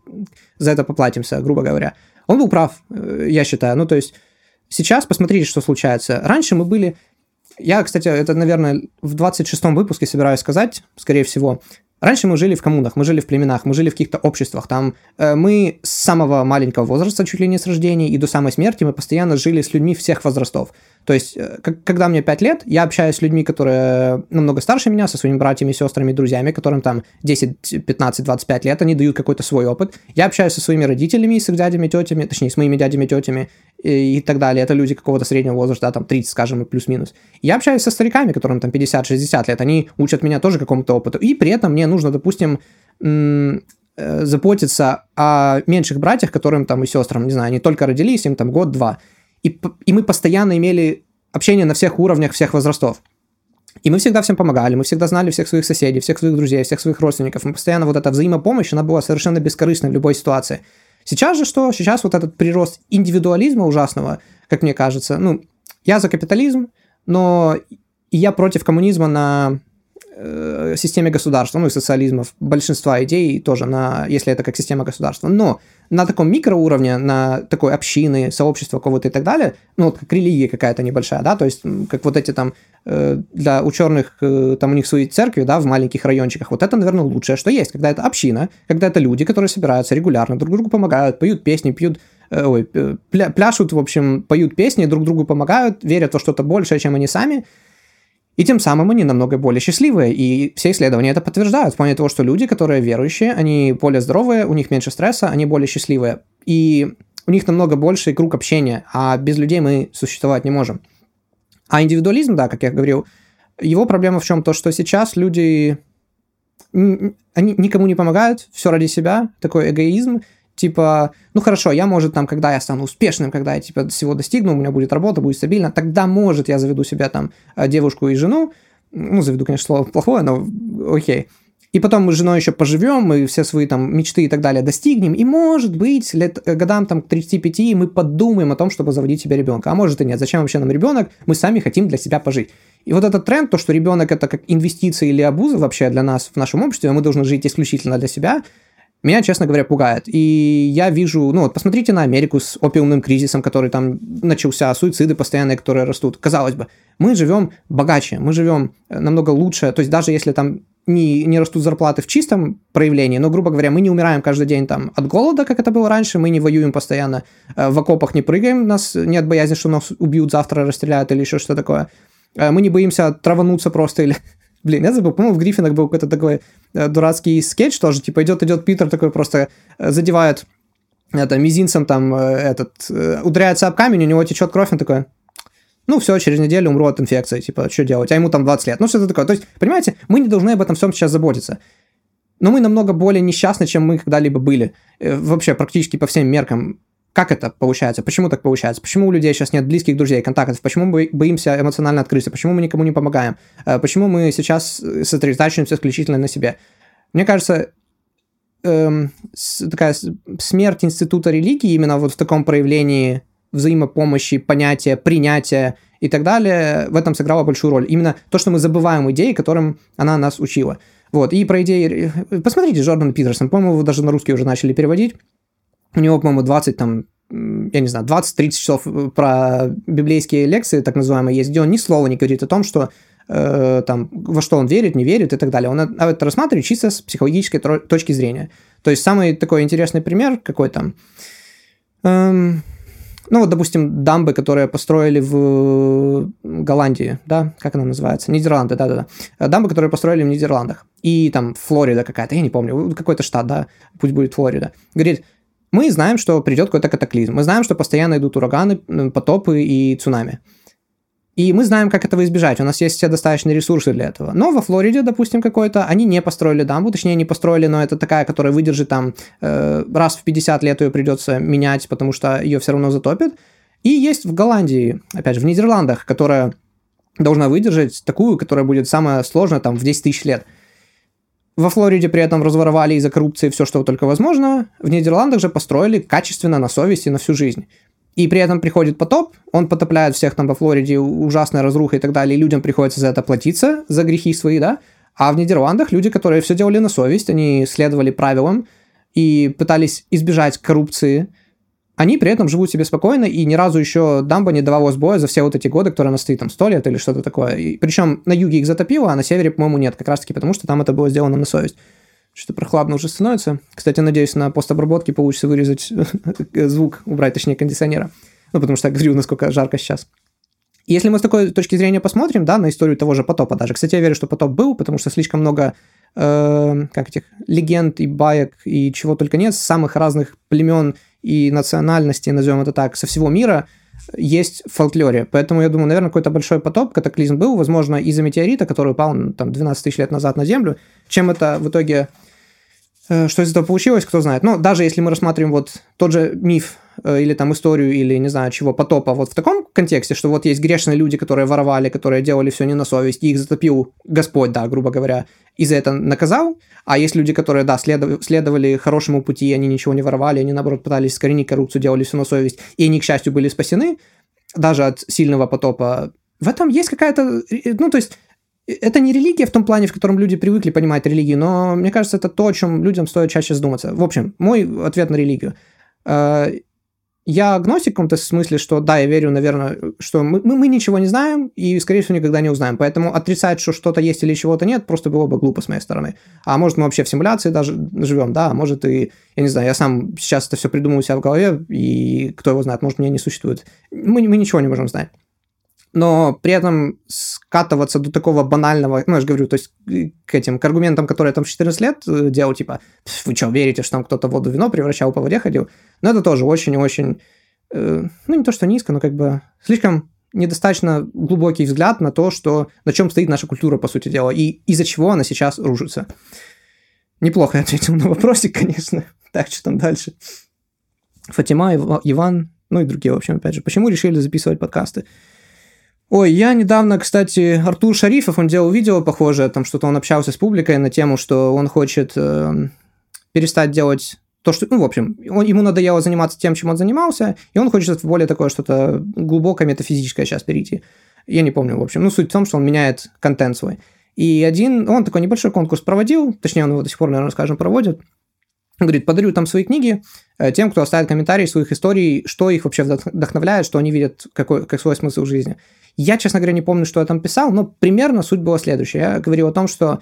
[0.58, 1.93] за это поплатимся, грубо говоря.
[2.28, 3.76] Он был прав, э, я считаю.
[3.76, 4.13] Ну, то есть,
[4.67, 6.22] сейчас посмотрите, что случается.
[6.24, 6.95] Раньше мы были...
[7.58, 11.62] Я, кстати, это, наверное, в 26-м выпуске собираюсь сказать, скорее всего.
[12.01, 14.67] Раньше мы жили в коммунах, мы жили в племенах, мы жили в каких-то обществах.
[14.67, 18.51] Там э, мы с самого маленького возраста, чуть ли не с рождения, и до самой
[18.51, 20.69] смерти мы постоянно жили с людьми всех возрастов.
[21.03, 25.07] То есть, э, когда мне 5 лет, я общаюсь с людьми, которые намного старше меня,
[25.07, 29.65] со своими братьями, сестрами, друзьями, которым там 10, 15, 25 лет, они дают какой-то свой
[29.65, 29.99] опыт.
[30.15, 33.49] Я общаюсь со своими родителями, с их дядями, тетями, точнее, с моими дядями, тетями
[33.84, 34.63] и, так далее.
[34.63, 37.13] Это люди какого-то среднего возраста, да, там 30, скажем, плюс-минус.
[37.42, 41.18] Я общаюсь со стариками, которым там 50-60 лет, они учат меня тоже какому-то опыту.
[41.18, 42.60] И при этом мне нужно, допустим,
[43.02, 43.60] э,
[43.96, 48.52] заботиться о меньших братьях, которым там и сестрам, не знаю, они только родились, им там
[48.52, 49.00] год-два
[49.44, 53.02] и, и мы постоянно имели общение на всех уровнях, всех возрастов.
[53.84, 56.80] И мы всегда всем помогали, мы всегда знали всех своих соседей, всех своих друзей, всех
[56.80, 57.44] своих родственников.
[57.44, 60.62] Мы постоянно вот эта взаимопомощь, она была совершенно бескорыстной в любой ситуации.
[61.10, 61.72] Сейчас же что?
[61.72, 65.17] Сейчас вот этот прирост индивидуализма ужасного, как мне кажется.
[65.17, 65.41] Ну,
[65.84, 66.67] я за капитализм,
[67.08, 67.56] но
[68.12, 69.60] я против коммунизма на
[70.19, 75.29] э, системе государства, ну и социализма, большинства идей тоже, на, если это как система государства.
[75.29, 80.12] Но на таком микроуровне, на такой общины, сообщества кого-то и так далее, ну вот как
[80.13, 82.53] религия какая-то небольшая, да, то есть как вот эти там
[82.86, 86.63] э, для у черных, э, там у них свои церкви, да, в маленьких райончиках, вот
[86.63, 90.51] это, наверное, лучшее, что есть, когда это община, когда это люди, которые собираются регулярно, друг
[90.51, 92.69] другу помогают, поют песни, пьют э, ой,
[93.10, 97.08] пля, пляшут, в общем, поют песни, друг другу помогают, верят во что-то большее, чем они
[97.08, 97.45] сами,
[98.39, 100.13] и тем самым они намного более счастливые.
[100.13, 104.45] И все исследования это подтверждают в плане того, что люди, которые верующие, они более здоровые,
[104.45, 106.19] у них меньше стресса, они более счастливые.
[106.45, 106.88] И
[107.28, 110.80] у них намного больше круг общения, а без людей мы существовать не можем.
[111.67, 113.06] А индивидуализм, да, как я говорил,
[113.60, 114.42] его проблема в чем?
[114.42, 115.77] То, что сейчас люди
[116.71, 117.15] они
[117.58, 120.21] никому не помогают, все ради себя, такой эгоизм,
[120.60, 124.53] типа, ну хорошо, я, может, там, когда я стану успешным, когда я, типа, всего достигну,
[124.53, 128.15] у меня будет работа, будет стабильно, тогда, может, я заведу себя, там, э, девушку и
[128.15, 128.53] жену,
[128.91, 130.45] ну, заведу, конечно, слово плохое, но
[130.93, 131.27] окей.
[131.71, 134.63] и потом мы с женой еще поживем, мы все свои там мечты и так далее
[134.63, 138.91] достигнем, и может быть лет, э, годам там к 35 мы подумаем о том, чтобы
[138.91, 139.71] заводить себе ребенка.
[139.71, 140.19] А может и нет.
[140.19, 141.10] Зачем вообще нам ребенок?
[141.25, 142.49] Мы сами хотим для себя пожить.
[142.85, 146.31] И вот этот тренд, то, что ребенок это как инвестиция или обуза вообще для нас
[146.33, 148.41] в нашем обществе, мы должны жить исключительно для себя,
[149.02, 150.04] меня, честно говоря, пугает.
[150.08, 155.15] И я вижу, ну вот посмотрите на Америку с опиумным кризисом, который там начался, суициды
[155.15, 156.17] постоянные, которые растут.
[156.17, 159.71] Казалось бы, мы живем богаче, мы живем э, намного лучше.
[159.71, 163.71] То есть даже если там не, не растут зарплаты в чистом проявлении, но, грубо говоря,
[163.71, 166.73] мы не умираем каждый день там от голода, как это было раньше, мы не воюем
[166.73, 167.23] постоянно,
[167.56, 171.39] э, в окопах не прыгаем, нас нет боязни, что нас убьют завтра, расстреляют или еще
[171.39, 171.87] что такое.
[172.35, 174.17] Э, мы не боимся травануться просто или
[174.63, 176.41] Блин, я забыл, по-моему, в Гриффинах был какой-то такой
[176.73, 179.47] э, дурацкий скетч тоже, типа идет, идет Питер такой просто
[179.77, 180.45] э, задевает
[181.12, 185.05] это, мизинцем там э, этот, э, ударяется об камень, у него течет кровь, он такой,
[185.87, 188.79] ну все, через неделю умру от инфекции, типа, что делать, а ему там 20 лет,
[188.79, 189.25] ну что-то такое.
[189.25, 191.60] То есть, понимаете, мы не должны об этом всем сейчас заботиться.
[192.39, 194.73] Но мы намного более несчастны, чем мы когда-либо были.
[194.99, 196.79] Э, вообще, практически по всем меркам.
[197.13, 198.03] Как это получается?
[198.03, 198.81] Почему так получается?
[198.81, 200.62] Почему у людей сейчас нет близких друзей, контактов?
[200.62, 202.29] Почему мы боимся эмоционально открыться?
[202.31, 203.35] Почему мы никому не помогаем?
[203.65, 206.57] Э, почему мы сейчас сосредотачиваемся исключительно на себе?
[207.13, 207.71] Мне кажется,
[208.63, 209.12] эм,
[209.71, 209.95] такая
[210.39, 216.95] смерть института религии именно вот в таком проявлении взаимопомощи, понятия, принятия и так далее, в
[216.95, 217.85] этом сыграла большую роль.
[217.89, 220.77] Именно то, что мы забываем идеи, которым она нас учила.
[221.12, 222.12] Вот, и про идеи...
[222.43, 225.15] Посмотрите Джордан Питерсон, по-моему, его даже на русский уже начали переводить.
[225.96, 230.96] У него, по-моему, 20 там я не знаю, 20-30 часов э, про библейские лекции, так
[230.96, 232.90] называемые, есть, где он ни слова не говорит о том, что
[233.27, 235.69] э, там, во что он верит, не верит и так далее.
[235.69, 238.50] Он это рассматривает чисто с психологической точки зрения.
[238.81, 240.96] То есть самый такой интересный пример какой там...
[242.04, 242.63] Эм,
[243.29, 248.31] ну, вот, допустим, дамбы, которые построили в Голландии, да, как она называется?
[248.31, 249.48] Нидерланды, да-да-да.
[249.48, 250.87] Дамбы, которые построили в Нидерландах.
[251.04, 253.67] И там Флорида какая-то, я не помню, какой-то штат, да,
[254.00, 254.71] пусть будет Флорида.
[254.96, 255.23] Говорит,
[255.72, 257.34] мы знаем, что придет какой-то катаклизм.
[257.34, 258.78] Мы знаем, что постоянно идут ураганы,
[259.12, 260.40] потопы и цунами.
[261.36, 262.60] И мы знаем, как этого избежать.
[262.60, 264.34] У нас есть все достаточные ресурсы для этого.
[264.34, 268.26] Но во Флориде, допустим, какой-то, они не построили дамбу, точнее, не построили, но это такая,
[268.26, 272.74] которая выдержит там э, раз в 50 лет ее придется менять, потому что ее все
[272.74, 273.36] равно затопит.
[273.84, 276.54] И есть в Голландии, опять же, в Нидерландах, которая
[277.17, 280.46] должна выдержать такую, которая будет самая сложная там в 10 тысяч лет.
[281.60, 284.69] Во Флориде при этом разворовали из-за коррупции все, что только возможно.
[284.79, 287.67] В Нидерландах же построили качественно, на совести, на всю жизнь.
[288.15, 292.13] И при этом приходит потоп, он потопляет всех там во Флориде, ужасная разруха и так
[292.13, 294.77] далее, и людям приходится за это платиться, за грехи свои, да?
[295.15, 298.65] А в Нидерландах люди, которые все делали на совесть, они следовали правилам
[299.13, 301.27] и пытались избежать коррупции,
[302.00, 305.27] они при этом живут себе спокойно, и ни разу еще дамба не давала сбоя за
[305.27, 307.58] все вот эти годы, которые она стоит там сто лет или что-то такое.
[307.58, 310.54] И, причем на юге их затопило, а на севере, по-моему, нет, как раз таки потому,
[310.54, 311.75] что там это было сделано на совесть.
[312.33, 313.60] Что-то прохладно уже становится.
[313.75, 315.91] Кстати, надеюсь, на постобработке получится вырезать
[316.54, 318.12] звук, убрать, точнее, кондиционера.
[318.54, 320.08] Ну, потому что я говорю, насколько жарко сейчас.
[320.87, 323.73] Если мы с такой точки зрения посмотрим, да, на историю того же потопа даже.
[323.73, 325.73] Кстати, я верю, что потоп был, потому что слишком много
[326.15, 332.32] э, как этих легенд и баек и чего только нет самых разных племен и национальностей,
[332.32, 333.67] назовем это так, со всего мира
[334.15, 335.26] есть в фольклоре.
[335.26, 339.52] Поэтому я думаю, наверное, какой-то большой потоп, катаклизм был, возможно, из-за метеорита, который упал там
[339.52, 340.78] 12 тысяч лет назад на Землю.
[341.08, 342.08] Чем это в итоге
[343.10, 344.44] Э, что из этого получилось, кто знает.
[344.44, 346.78] Но даже если мы рассматриваем вот тот же миф
[347.17, 350.62] или там историю, или не знаю чего, потопа вот в таком контексте, что вот есть
[350.62, 354.67] грешные люди, которые воровали, которые делали все не на совесть, и их затопил Господь, да,
[354.67, 355.25] грубо говоря,
[355.57, 359.93] и за это наказал, а есть люди, которые, да, следовали, следовали хорошему пути, они ничего
[359.93, 363.33] не воровали, они, наоборот, пытались искоренить коррупцию, делали все на совесть, и они, к счастью,
[363.33, 363.97] были спасены,
[364.55, 366.13] даже от сильного потопа.
[366.39, 367.41] В этом есть какая-то,
[367.79, 368.17] ну, то есть
[368.67, 372.17] это не религия в том плане, в котором люди привыкли понимать религию, но мне кажется,
[372.17, 373.93] это то, о чем людям стоит чаще задуматься.
[373.93, 375.55] В общем, мой ответ на религию.
[377.32, 380.98] Я агностик в каком-то смысле, что да, я верю, наверное, что мы, мы, мы ничего
[380.98, 382.75] не знаем и, скорее всего, никогда не узнаем.
[382.75, 386.15] Поэтому отрицать, что что-то есть или чего-то нет, просто было бы глупо с моей стороны.
[386.44, 389.67] А может, мы вообще в симуляции даже живем, да, а может и, я не знаю,
[389.67, 392.98] я сам сейчас это все придумал у себя в голове, и кто его знает, может,
[392.98, 393.63] меня не существует.
[393.92, 395.10] Мы, мы ничего не можем знать
[395.94, 399.73] но при этом скатываться до такого банального, ну, я же говорю, то есть
[400.25, 402.79] к этим, к аргументам, которые я там в 14 лет э, делал, типа,
[403.25, 405.69] вы что, верите, что там кто-то воду в вино превращал, по воде ходил?
[406.02, 407.21] Но это тоже очень-очень,
[407.73, 412.29] э, ну, не то, что низко, но как бы слишком недостаточно глубокий взгляд на то,
[412.29, 416.08] что, на чем стоит наша культура, по сути дела, и из-за чего она сейчас рушится.
[417.19, 419.06] Неплохо я ответил на вопросик, конечно.
[419.31, 420.13] Так, что там дальше?
[421.29, 423.62] Фатима, Иван, ну и другие, в общем, опять же.
[423.62, 425.06] Почему решили записывать подкасты?
[426.10, 430.37] Ой, я недавно, кстати, Артур Шарифов, он делал видео похожее, там что-то он общался с
[430.37, 432.69] публикой на тему, что он хочет э,
[433.31, 437.35] перестать делать то, что, ну, в общем, он, ему надоело заниматься тем, чем он занимался,
[437.53, 440.81] и он хочет в более такое что-то глубокое метафизическое сейчас перейти.
[441.27, 442.03] Я не помню, в общем.
[442.03, 443.77] Ну, суть в том, что он меняет контент свой.
[444.15, 447.55] И один, он такой небольшой конкурс проводил, точнее, он его до сих пор, наверное, скажем,
[447.55, 448.01] проводит.
[448.79, 450.01] Он говорит, подарю там свои книги
[450.39, 454.65] э, тем, кто оставит комментарии своих историй, что их вообще вдохновляет, что они видят, какой,
[454.65, 455.57] как свой смысл жизни.
[456.02, 459.00] Я, честно говоря, не помню, что я там писал, но примерно суть была следующая.
[459.00, 460.00] Я говорил о том, что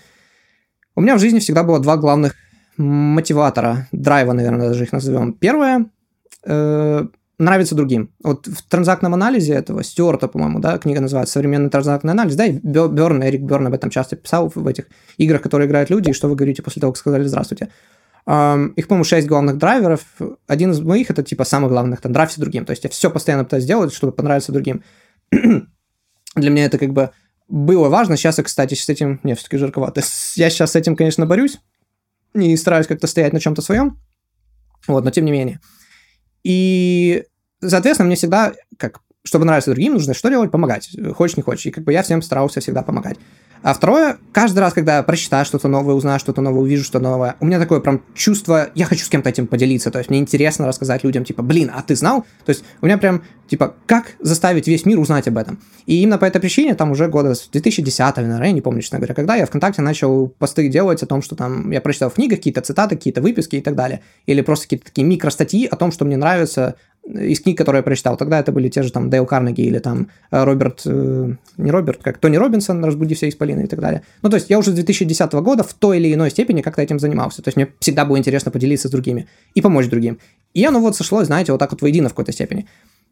[0.95, 2.35] у меня в жизни всегда было два главных
[2.77, 5.33] мотиватора, драйва, наверное, даже их назовем.
[5.33, 5.87] Первое
[6.45, 7.07] э,
[7.39, 8.11] нравится другим.
[8.23, 12.51] Вот в транзактном анализе этого, Стюарта, по-моему, да, книга называется «Современный транзактный анализ», да, и
[12.51, 16.27] Берн, Эрик Берн об этом часто писал в этих играх, которые играют люди, и что
[16.27, 17.69] вы говорите после того, как сказали «здравствуйте».
[18.27, 20.01] Um, их, по-моему, шесть главных драйверов.
[20.45, 22.65] Один из моих это типа самых главных, там, нравься другим.
[22.65, 24.83] То есть я все постоянно пытаюсь сделать, чтобы понравиться другим.
[26.36, 27.11] Для меня это как бы
[27.47, 28.17] было важно.
[28.17, 29.19] Сейчас я, кстати, с этим...
[29.23, 30.01] Не, все-таки жарковато.
[30.36, 31.59] Я сейчас с этим, конечно, борюсь
[32.34, 33.99] и стараюсь как-то стоять на чем-то своем.
[34.88, 35.59] Вот, но тем не менее.
[36.43, 37.25] И,
[37.61, 40.51] соответственно, мне всегда, как, чтобы нравиться другим, нужно что делать?
[40.51, 40.89] Помогать.
[41.15, 41.65] Хочешь, не хочешь.
[41.67, 43.17] И как бы я всем старался всегда помогать.
[43.63, 47.45] А второе, каждый раз, когда прочитаю что-то новое, узнаю что-то новое, увижу что-то новое, у
[47.45, 51.03] меня такое прям чувство, я хочу с кем-то этим поделиться, то есть мне интересно рассказать
[51.03, 52.25] людям, типа, блин, а ты знал?
[52.45, 55.59] То есть у меня прям, типа, как заставить весь мир узнать об этом?
[55.86, 58.99] И именно по этой причине, там уже года с 2010, наверное, я не помню, честно
[58.99, 62.39] говоря, когда я ВКонтакте начал посты делать о том, что там я прочитал в книгах
[62.39, 66.05] какие-то цитаты, какие-то выписки и так далее, или просто какие-то такие микростатьи о том, что
[66.05, 66.75] мне нравится
[67.07, 68.17] из книг, которые я прочитал.
[68.17, 72.03] Тогда это были те же там Дейл Карнеги или там э, Роберт, э, не Роберт,
[72.03, 74.01] как Тони Робинсон, «Разбуди все исполины» и так далее.
[74.21, 76.99] Ну, то есть я уже с 2010 года в той или иной степени как-то этим
[76.99, 77.41] занимался.
[77.41, 80.19] То есть мне всегда было интересно поделиться с другими и помочь другим.
[80.53, 82.67] И оно вот сошло, знаете, вот так вот воедино в какой-то степени.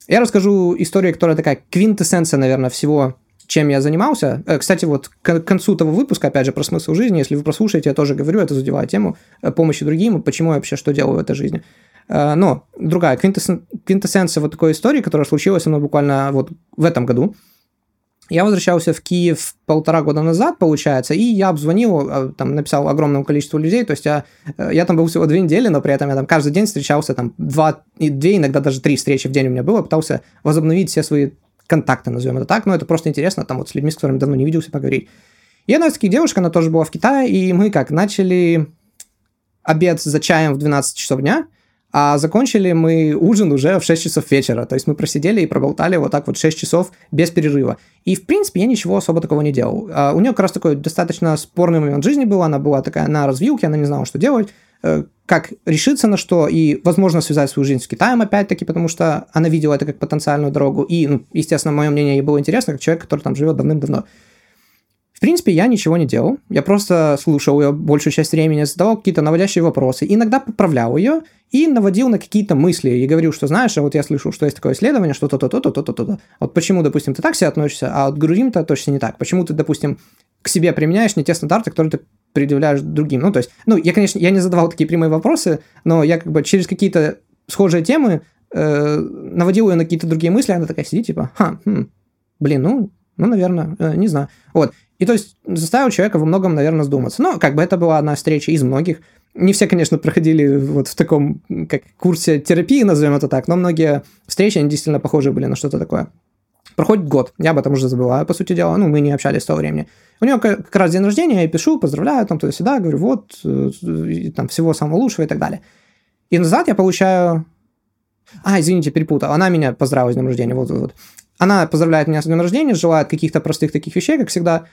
[0.08, 3.16] Я расскажу историю, которая такая квинтэссенция, наверное, всего
[3.48, 4.44] чем я занимался.
[4.46, 7.90] Э, кстати, вот к концу этого выпуска, опять же, про смысл жизни, если вы прослушаете,
[7.90, 9.18] я тоже говорю, это задеваю тему
[9.56, 11.64] помощи другим, почему я вообще что делаю в этой жизни.
[12.08, 17.06] Э, но другая квинтэссенция вот такой истории, которая случилась со мной буквально вот в этом
[17.06, 17.36] году.
[18.30, 23.24] Я возвращался в Киев полтора года назад, получается, и я обзвонил, э, там, написал огромному
[23.24, 24.26] количеству людей, то есть я,
[24.58, 27.14] э, я там был всего две недели, но при этом я там каждый день встречался,
[27.14, 30.90] там, два, и две, иногда даже три встречи в день у меня было, пытался возобновить
[30.90, 31.32] все свои
[31.68, 34.36] контакты, назовем это так, но это просто интересно, там, вот с людьми, с которыми давно
[34.36, 35.10] не виделся, поговорить.
[35.68, 38.68] И одна из таких девушек, она тоже была в Китае, и мы как, начали
[39.64, 41.48] обед за чаем в 12 часов дня,
[41.98, 44.66] а закончили мы ужин уже в 6 часов вечера.
[44.66, 47.78] То есть мы просидели и проболтали вот так вот 6 часов без перерыва.
[48.04, 49.90] И, в принципе, я ничего особо такого не делал.
[49.94, 52.44] А у нее как раз такой достаточно спорный момент жизни был.
[52.44, 54.50] Она была такая на развилке, она не знала, что делать
[54.84, 59.28] э, как решиться на что и, возможно, связать свою жизнь с Китаем опять-таки, потому что
[59.32, 60.84] она видела это как потенциальную дорогу.
[60.84, 64.04] И, ну, естественно, мое мнение ей было интересно, как человек, который там живет давным-давно.
[65.16, 66.40] В принципе, я ничего не делал.
[66.50, 71.68] Я просто слушал ее большую часть времени, задавал какие-то наводящие вопросы, иногда поправлял ее и
[71.68, 74.74] наводил на какие-то мысли и говорил, что знаешь, а вот я слышал, что есть такое
[74.74, 76.20] исследование, что то-то, то-то, то-то, то-то.
[76.42, 79.18] Вот почему, допустим, ты так себя относишься, а от другим-то точно не так.
[79.18, 80.00] Почему ты, допустим,
[80.42, 82.00] к себе применяешь не те стандарты, которые ты
[82.34, 83.22] предъявляешь другим.
[83.22, 86.30] Ну, то есть, ну, я, конечно, я не задавал такие прямые вопросы, но я как
[86.30, 88.22] бы через какие-то схожие темы
[88.54, 91.90] э, наводил ее на какие-то другие мысли, она такая сидит, типа, ха, хм,
[92.42, 94.28] блин, ну, ну, наверное, э, не знаю.
[94.54, 94.74] Вот.
[95.00, 97.22] И то есть заставил человека во многом, наверное, задуматься.
[97.22, 99.02] Но как бы это была одна встреча из многих.
[99.34, 104.04] Не все, конечно, проходили вот в таком как курсе терапии, назовем это так, но многие
[104.28, 106.08] встречи, они действительно похожи были на что-то такое.
[106.76, 109.46] Проходит год, я об этом уже забываю, по сути дела, ну, мы не общались с
[109.46, 109.88] того времени.
[110.20, 114.48] У него как раз день рождения, я пишу, поздравляю, там, туда-сюда, говорю, вот, э, там,
[114.48, 115.62] всего самого лучшего и так далее.
[116.30, 117.46] И назад я получаю...
[118.44, 119.32] А, извините, перепутал.
[119.32, 120.96] Она меня поздравила с днем рождения, вот, вот, вот.
[121.38, 124.66] Она поздравляет меня с днем рождения, желает каких-то простых таких вещей, как всегда.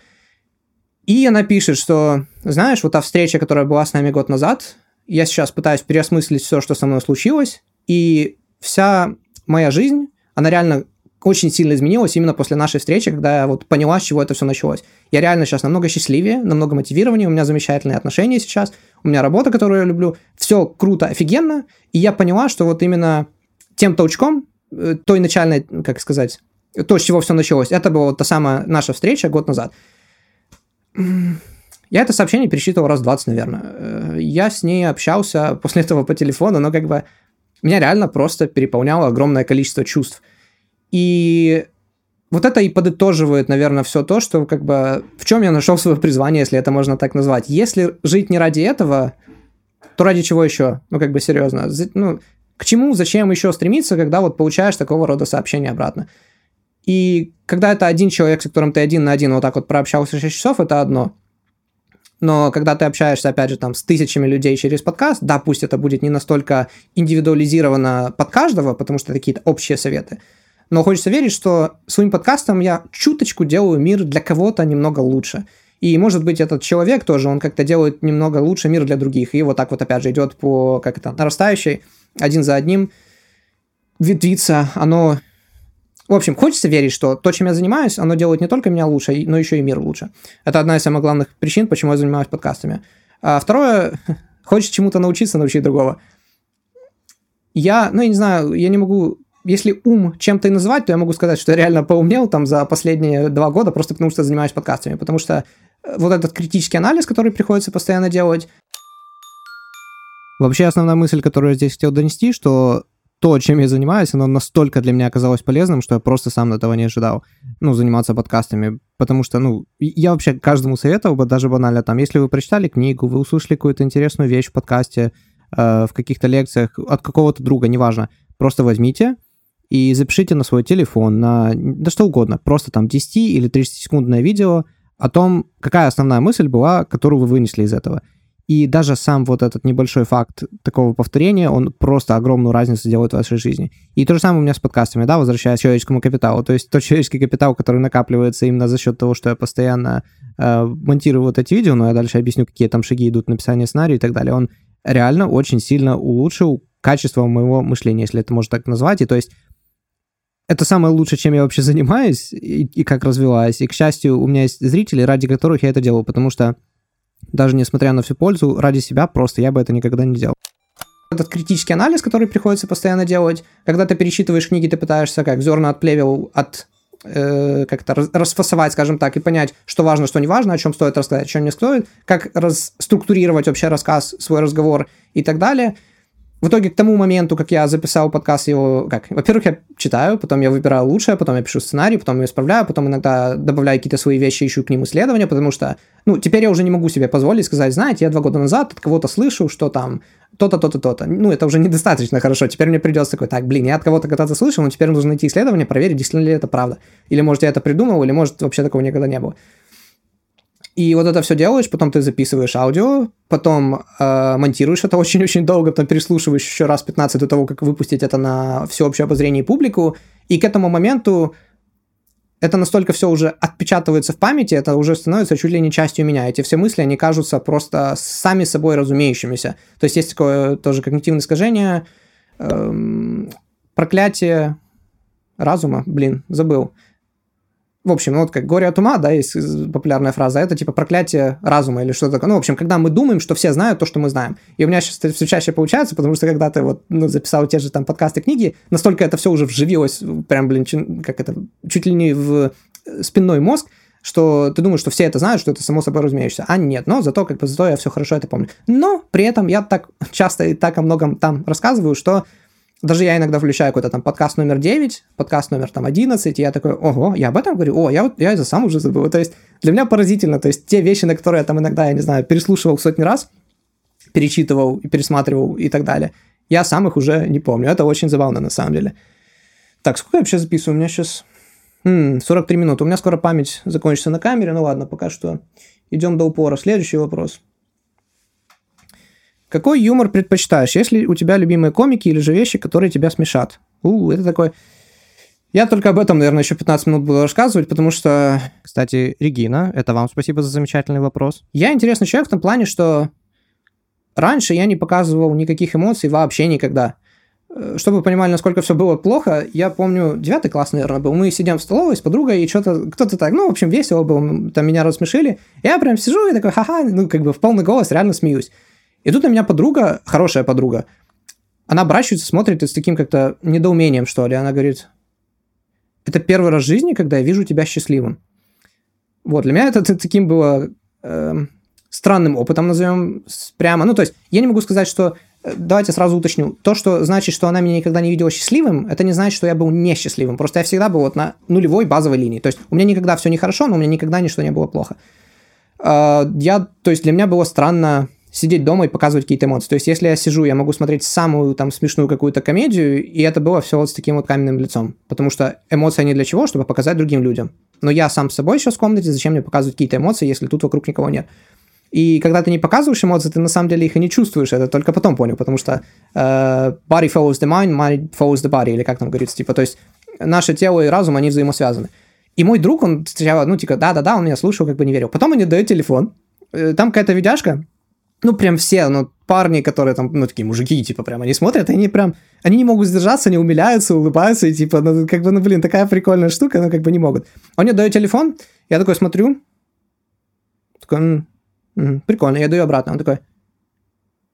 [1.07, 4.77] И она пишет, что, знаешь, вот та встреча, которая была с нами год назад,
[5.07, 9.15] я сейчас пытаюсь переосмыслить все, что со мной случилось, и вся
[9.47, 10.85] моя жизнь, она реально
[11.25, 14.45] очень сильно изменилась именно после нашей встречи, когда я вот поняла, с чего это все
[14.45, 14.83] началось.
[15.11, 18.73] Я реально сейчас намного счастливее, намного мотивированнее, у меня замечательные отношения сейчас,
[19.05, 23.27] у меня работа, которую я люблю, все круто, офигенно, и я поняла, что вот именно
[23.77, 26.41] тем толчком, э, той начальной, как сказать,
[26.89, 29.73] то, с чего все началось, это была вот та самая наша встреча год назад.
[30.95, 33.63] Я это сообщение пересчитывал раз 20, наверное.
[33.65, 37.05] Э, я с ней общался после этого по телефону, но как бы
[37.63, 40.23] меня реально просто переполняло огромное количество чувств.
[40.91, 41.67] И
[42.31, 45.99] вот это и подытоживает, наверное, все то, что как бы в чем я нашел свое
[45.99, 47.45] призвание, если это можно так назвать.
[47.49, 49.13] Если жить не ради этого,
[49.97, 50.81] то ради чего еще?
[50.89, 51.69] Ну, как бы серьезно.
[51.93, 52.21] Ну,
[52.57, 56.09] к чему, зачем еще стремиться, когда вот получаешь такого рода сообщения обратно?
[56.85, 60.19] И когда это один человек, с которым ты один на один вот так вот прообщался
[60.19, 61.15] 6 часов, это одно.
[62.21, 65.77] Но когда ты общаешься, опять же, там, с тысячами людей через подкаст, да, пусть это
[65.77, 70.21] будет не настолько индивидуализировано под каждого, потому что это какие-то общие советы,
[70.71, 75.45] но хочется верить, что своим подкастом я чуточку делаю мир для кого-то немного лучше.
[75.81, 79.35] И, может быть, этот человек тоже, он как-то делает немного лучше мир для других.
[79.35, 81.83] И вот так вот, опять же, идет по, как это, нарастающей,
[82.19, 82.91] один за одним,
[83.99, 85.19] ветвится, оно...
[86.13, 89.25] В общем, хочется верить, что то, чем я занимаюсь, оно делает не только меня лучше,
[89.27, 90.11] но еще и мир лучше.
[90.45, 92.83] Это одна из самых главных причин, почему я занимаюсь подкастами.
[93.23, 93.95] А второе,
[94.45, 96.03] хочется чему-то научиться, научить другого.
[97.55, 100.99] Я, ну, я не знаю, я не могу если ум чем-то и называть, то я
[100.99, 104.53] могу сказать, что я реально поумнел там за последние два года, просто потому что занимаюсь
[104.53, 104.97] подкастами.
[104.97, 105.45] Потому что
[105.83, 108.49] э, вот этот критический анализ, который приходится постоянно делать.
[110.39, 112.85] Вообще основная мысль, которую я здесь хотел донести, что
[113.23, 116.75] то, чем я занимаюсь, оно настолько для меня оказалось полезным, что я просто сам этого
[116.75, 117.23] не ожидал,
[117.61, 122.19] ну, заниматься подкастами, потому что, ну, я вообще каждому советовал бы, даже банально там, если
[122.19, 125.13] вы прочитали книгу, вы услышали какую-то интересную вещь в подкасте,
[125.57, 128.09] э, в каких-то лекциях от какого-то друга, неважно,
[128.39, 129.15] просто возьмите,
[129.71, 134.65] и запишите на свой телефон, на да что угодно, просто там 10 или 30-секундное видео
[134.99, 138.03] о том, какая основная мысль была, которую вы вынесли из этого.
[138.49, 143.17] И даже сам вот этот небольшой факт такого повторения, он просто огромную разницу делает в
[143.17, 143.71] вашей жизни.
[143.95, 146.43] И то же самое у меня с подкастами, да, возвращаясь к человеческому капиталу.
[146.43, 150.03] То есть тот человеческий капитал, который накапливается именно за счет того, что я постоянно
[150.39, 153.97] э, монтирую вот эти видео, но я дальше объясню, какие там шаги идут написание сценария
[153.97, 154.51] и так далее, он
[154.85, 159.01] реально очень сильно улучшил качество моего мышления, если это можно так назвать.
[159.01, 159.31] И то есть
[160.49, 163.61] это самое лучшее, чем я вообще занимаюсь и, и как развиваюсь.
[163.61, 166.57] И, к счастью, у меня есть зрители, ради которых я это делаю, потому что
[167.31, 170.35] даже несмотря на всю пользу, ради себя просто я бы это никогда не делал.
[171.11, 175.71] Этот критический анализ, который приходится постоянно делать, когда ты перечитываешь книги, ты пытаешься как зерна
[175.71, 176.67] от плевел, от
[177.05, 180.97] э, как-то расфасовать, скажем так, и понять, что важно, что не важно, о чем стоит
[180.97, 185.77] рассказать, о чем не стоит, как расструктурировать вообще рассказ, свой разговор и так далее–
[186.43, 190.41] в итоге к тому моменту, как я записал подкаст, его, как, во-первых, я читаю, потом
[190.41, 194.19] я выбираю лучшее, потом я пишу сценарий, потом я исправляю, потом иногда добавляю какие-то свои
[194.19, 197.47] вещи, ищу к ним исследования, потому что, ну, теперь я уже не могу себе позволить
[197.47, 200.03] сказать, знаете, я два года назад от кого-то слышу, что там
[200.37, 201.07] то-то, то-то, то-то.
[201.07, 202.49] Ну, это уже недостаточно хорошо.
[202.49, 205.29] Теперь мне придется такой, так, блин, я от кого-то когда-то слышал, но теперь нужно найти
[205.29, 206.79] исследование, проверить, действительно ли это правда.
[207.09, 209.37] Или, может, я это придумал, или, может, вообще такого никогда не было.
[210.75, 215.71] И вот это все делаешь, потом ты записываешь аудио, потом э, монтируешь это очень-очень долго,
[215.71, 219.97] потом переслушиваешь еще раз 15 до того, как выпустить это на всеобщее обозрение и публику.
[220.29, 221.35] И к этому моменту
[222.41, 226.29] это настолько все уже отпечатывается в памяти, это уже становится чуть ли не частью меня.
[226.29, 229.57] Эти все мысли, они кажутся просто сами собой разумеющимися.
[229.79, 231.87] То есть есть такое тоже когнитивное искажение,
[232.39, 233.31] эм,
[233.75, 234.57] проклятие
[235.37, 236.73] разума, блин, забыл.
[237.85, 239.35] В общем, ну вот как горе от ума, да, есть
[239.73, 242.29] популярная фраза, это типа проклятие разума или что-то такое.
[242.29, 244.37] Ну, в общем, когда мы думаем, что все знают то, что мы знаем.
[244.57, 247.47] И у меня сейчас это все чаще получается, потому что когда ты вот ну, записал
[247.49, 251.35] те же там подкасты, книги, настолько это все уже вживилось, прям, блин, как это,
[251.69, 252.53] чуть ли не в
[253.01, 253.67] спинной мозг,
[254.03, 256.45] что ты думаешь, что все это знают, что это само собой разумеешься.
[256.49, 258.49] А нет, но зато как бы зато я все хорошо это помню.
[258.67, 262.25] Но при этом я так часто и так о многом там рассказываю, что
[262.83, 266.51] даже я иногда включаю какой-то там подкаст номер 9, подкаст номер там 11, и я
[266.51, 269.09] такой, ого, я об этом говорю, о, я, я это сам уже забыл.
[269.09, 271.93] То есть для меня поразительно, то есть те вещи, на которые я там иногда, я
[271.93, 273.31] не знаю, переслушивал сотни раз,
[274.13, 276.13] перечитывал и пересматривал и так далее,
[276.49, 277.71] я сам их уже не помню.
[277.71, 278.95] Это очень забавно на самом деле.
[279.83, 280.77] Так, сколько я вообще записываю?
[280.77, 281.25] У меня сейчас
[281.85, 282.83] м-м, 43 минуты.
[282.83, 284.53] У меня скоро память закончится на камере.
[284.53, 285.41] Ну ладно, пока что
[285.91, 286.57] идем до упора.
[286.57, 287.41] Следующий вопрос.
[289.53, 293.61] Какой юмор предпочитаешь, если у тебя любимые комики или же вещи, которые тебя смешат?
[293.83, 294.53] У, это такой...
[295.53, 298.41] Я только об этом, наверное, еще 15 минут буду рассказывать, потому что...
[298.63, 301.45] Кстати, Регина, это вам спасибо за замечательный вопрос.
[301.53, 303.11] Я интересный человек в том плане, что
[304.17, 306.95] раньше я не показывал никаких эмоций вообще никогда.
[307.55, 311.13] Э, чтобы вы понимали, насколько все было плохо, я помню, девятый класс, наверное, был.
[311.13, 314.51] Мы сидим в столовой с подругой, и что-то, кто-то так, ну, в общем, весело было,
[314.51, 315.41] там меня рассмешили.
[315.63, 318.51] Я прям сижу и такой, ха-ха, ну, как бы в полный голос реально смеюсь.
[319.05, 320.87] И тут на меня подруга, хорошая подруга,
[321.67, 324.35] она оборачивается, смотрит и с таким как-то недоумением, что ли.
[324.35, 324.89] Она говорит,
[326.05, 328.19] это первый раз в жизни, когда я вижу тебя счастливым.
[329.25, 330.69] Вот, для меня это, это таким было
[331.03, 331.47] э,
[331.91, 333.25] странным опытом, назовем
[333.57, 333.85] прямо.
[333.85, 335.17] Ну, то есть, я не могу сказать, что...
[335.45, 336.59] Э, давайте сразу уточню.
[336.63, 339.55] То, что значит, что она меня никогда не видела счастливым, это не значит, что я
[339.55, 340.37] был несчастливым.
[340.37, 342.41] Просто я всегда был вот на нулевой базовой линии.
[342.41, 344.97] То есть, у меня никогда все нехорошо, но у меня никогда ничто не было плохо.
[345.79, 349.69] Э, я, то есть, для меня было странно сидеть дома и показывать какие-то эмоции.
[349.69, 353.41] То есть, если я сижу, я могу смотреть самую там смешную какую-то комедию, и это
[353.41, 354.97] было все вот с таким вот каменным лицом.
[355.07, 356.47] Потому что эмоции они для чего?
[356.47, 357.53] Чтобы показать другим людям.
[357.83, 360.63] Но я сам с собой сейчас в комнате, зачем мне показывать какие-то эмоции, если тут
[360.63, 361.27] вокруг никого нет?
[361.91, 364.55] И когда ты не показываешь эмоции, ты на самом деле их и не чувствуешь.
[364.55, 365.83] Это только потом понял, потому что
[366.15, 369.61] э, body follows the mind, mind follows the body, или как там говорится, типа, то
[369.61, 369.77] есть
[370.19, 371.91] наше тело и разум, они взаимосвязаны.
[372.35, 375.11] И мой друг, он сначала, ну, типа, да-да-да, он меня слушал, как бы не верил.
[375.11, 376.15] Потом мне дает телефон,
[376.53, 377.67] э, там какая-то видяшка,
[378.23, 381.89] ну, прям все, ну, парни, которые там, ну, такие мужики, типа, прям, они смотрят, они
[381.89, 385.61] прям, они не могут сдержаться, они умиляются, улыбаются, и, типа, ну, как бы, ну, блин,
[385.61, 387.27] такая прикольная штука, но как бы не могут.
[387.57, 388.37] Он мне дает телефон,
[388.69, 389.39] я такой смотрю,
[390.81, 391.27] такой, м
[391.77, 393.19] -м, прикольно, я даю обратно, он такой,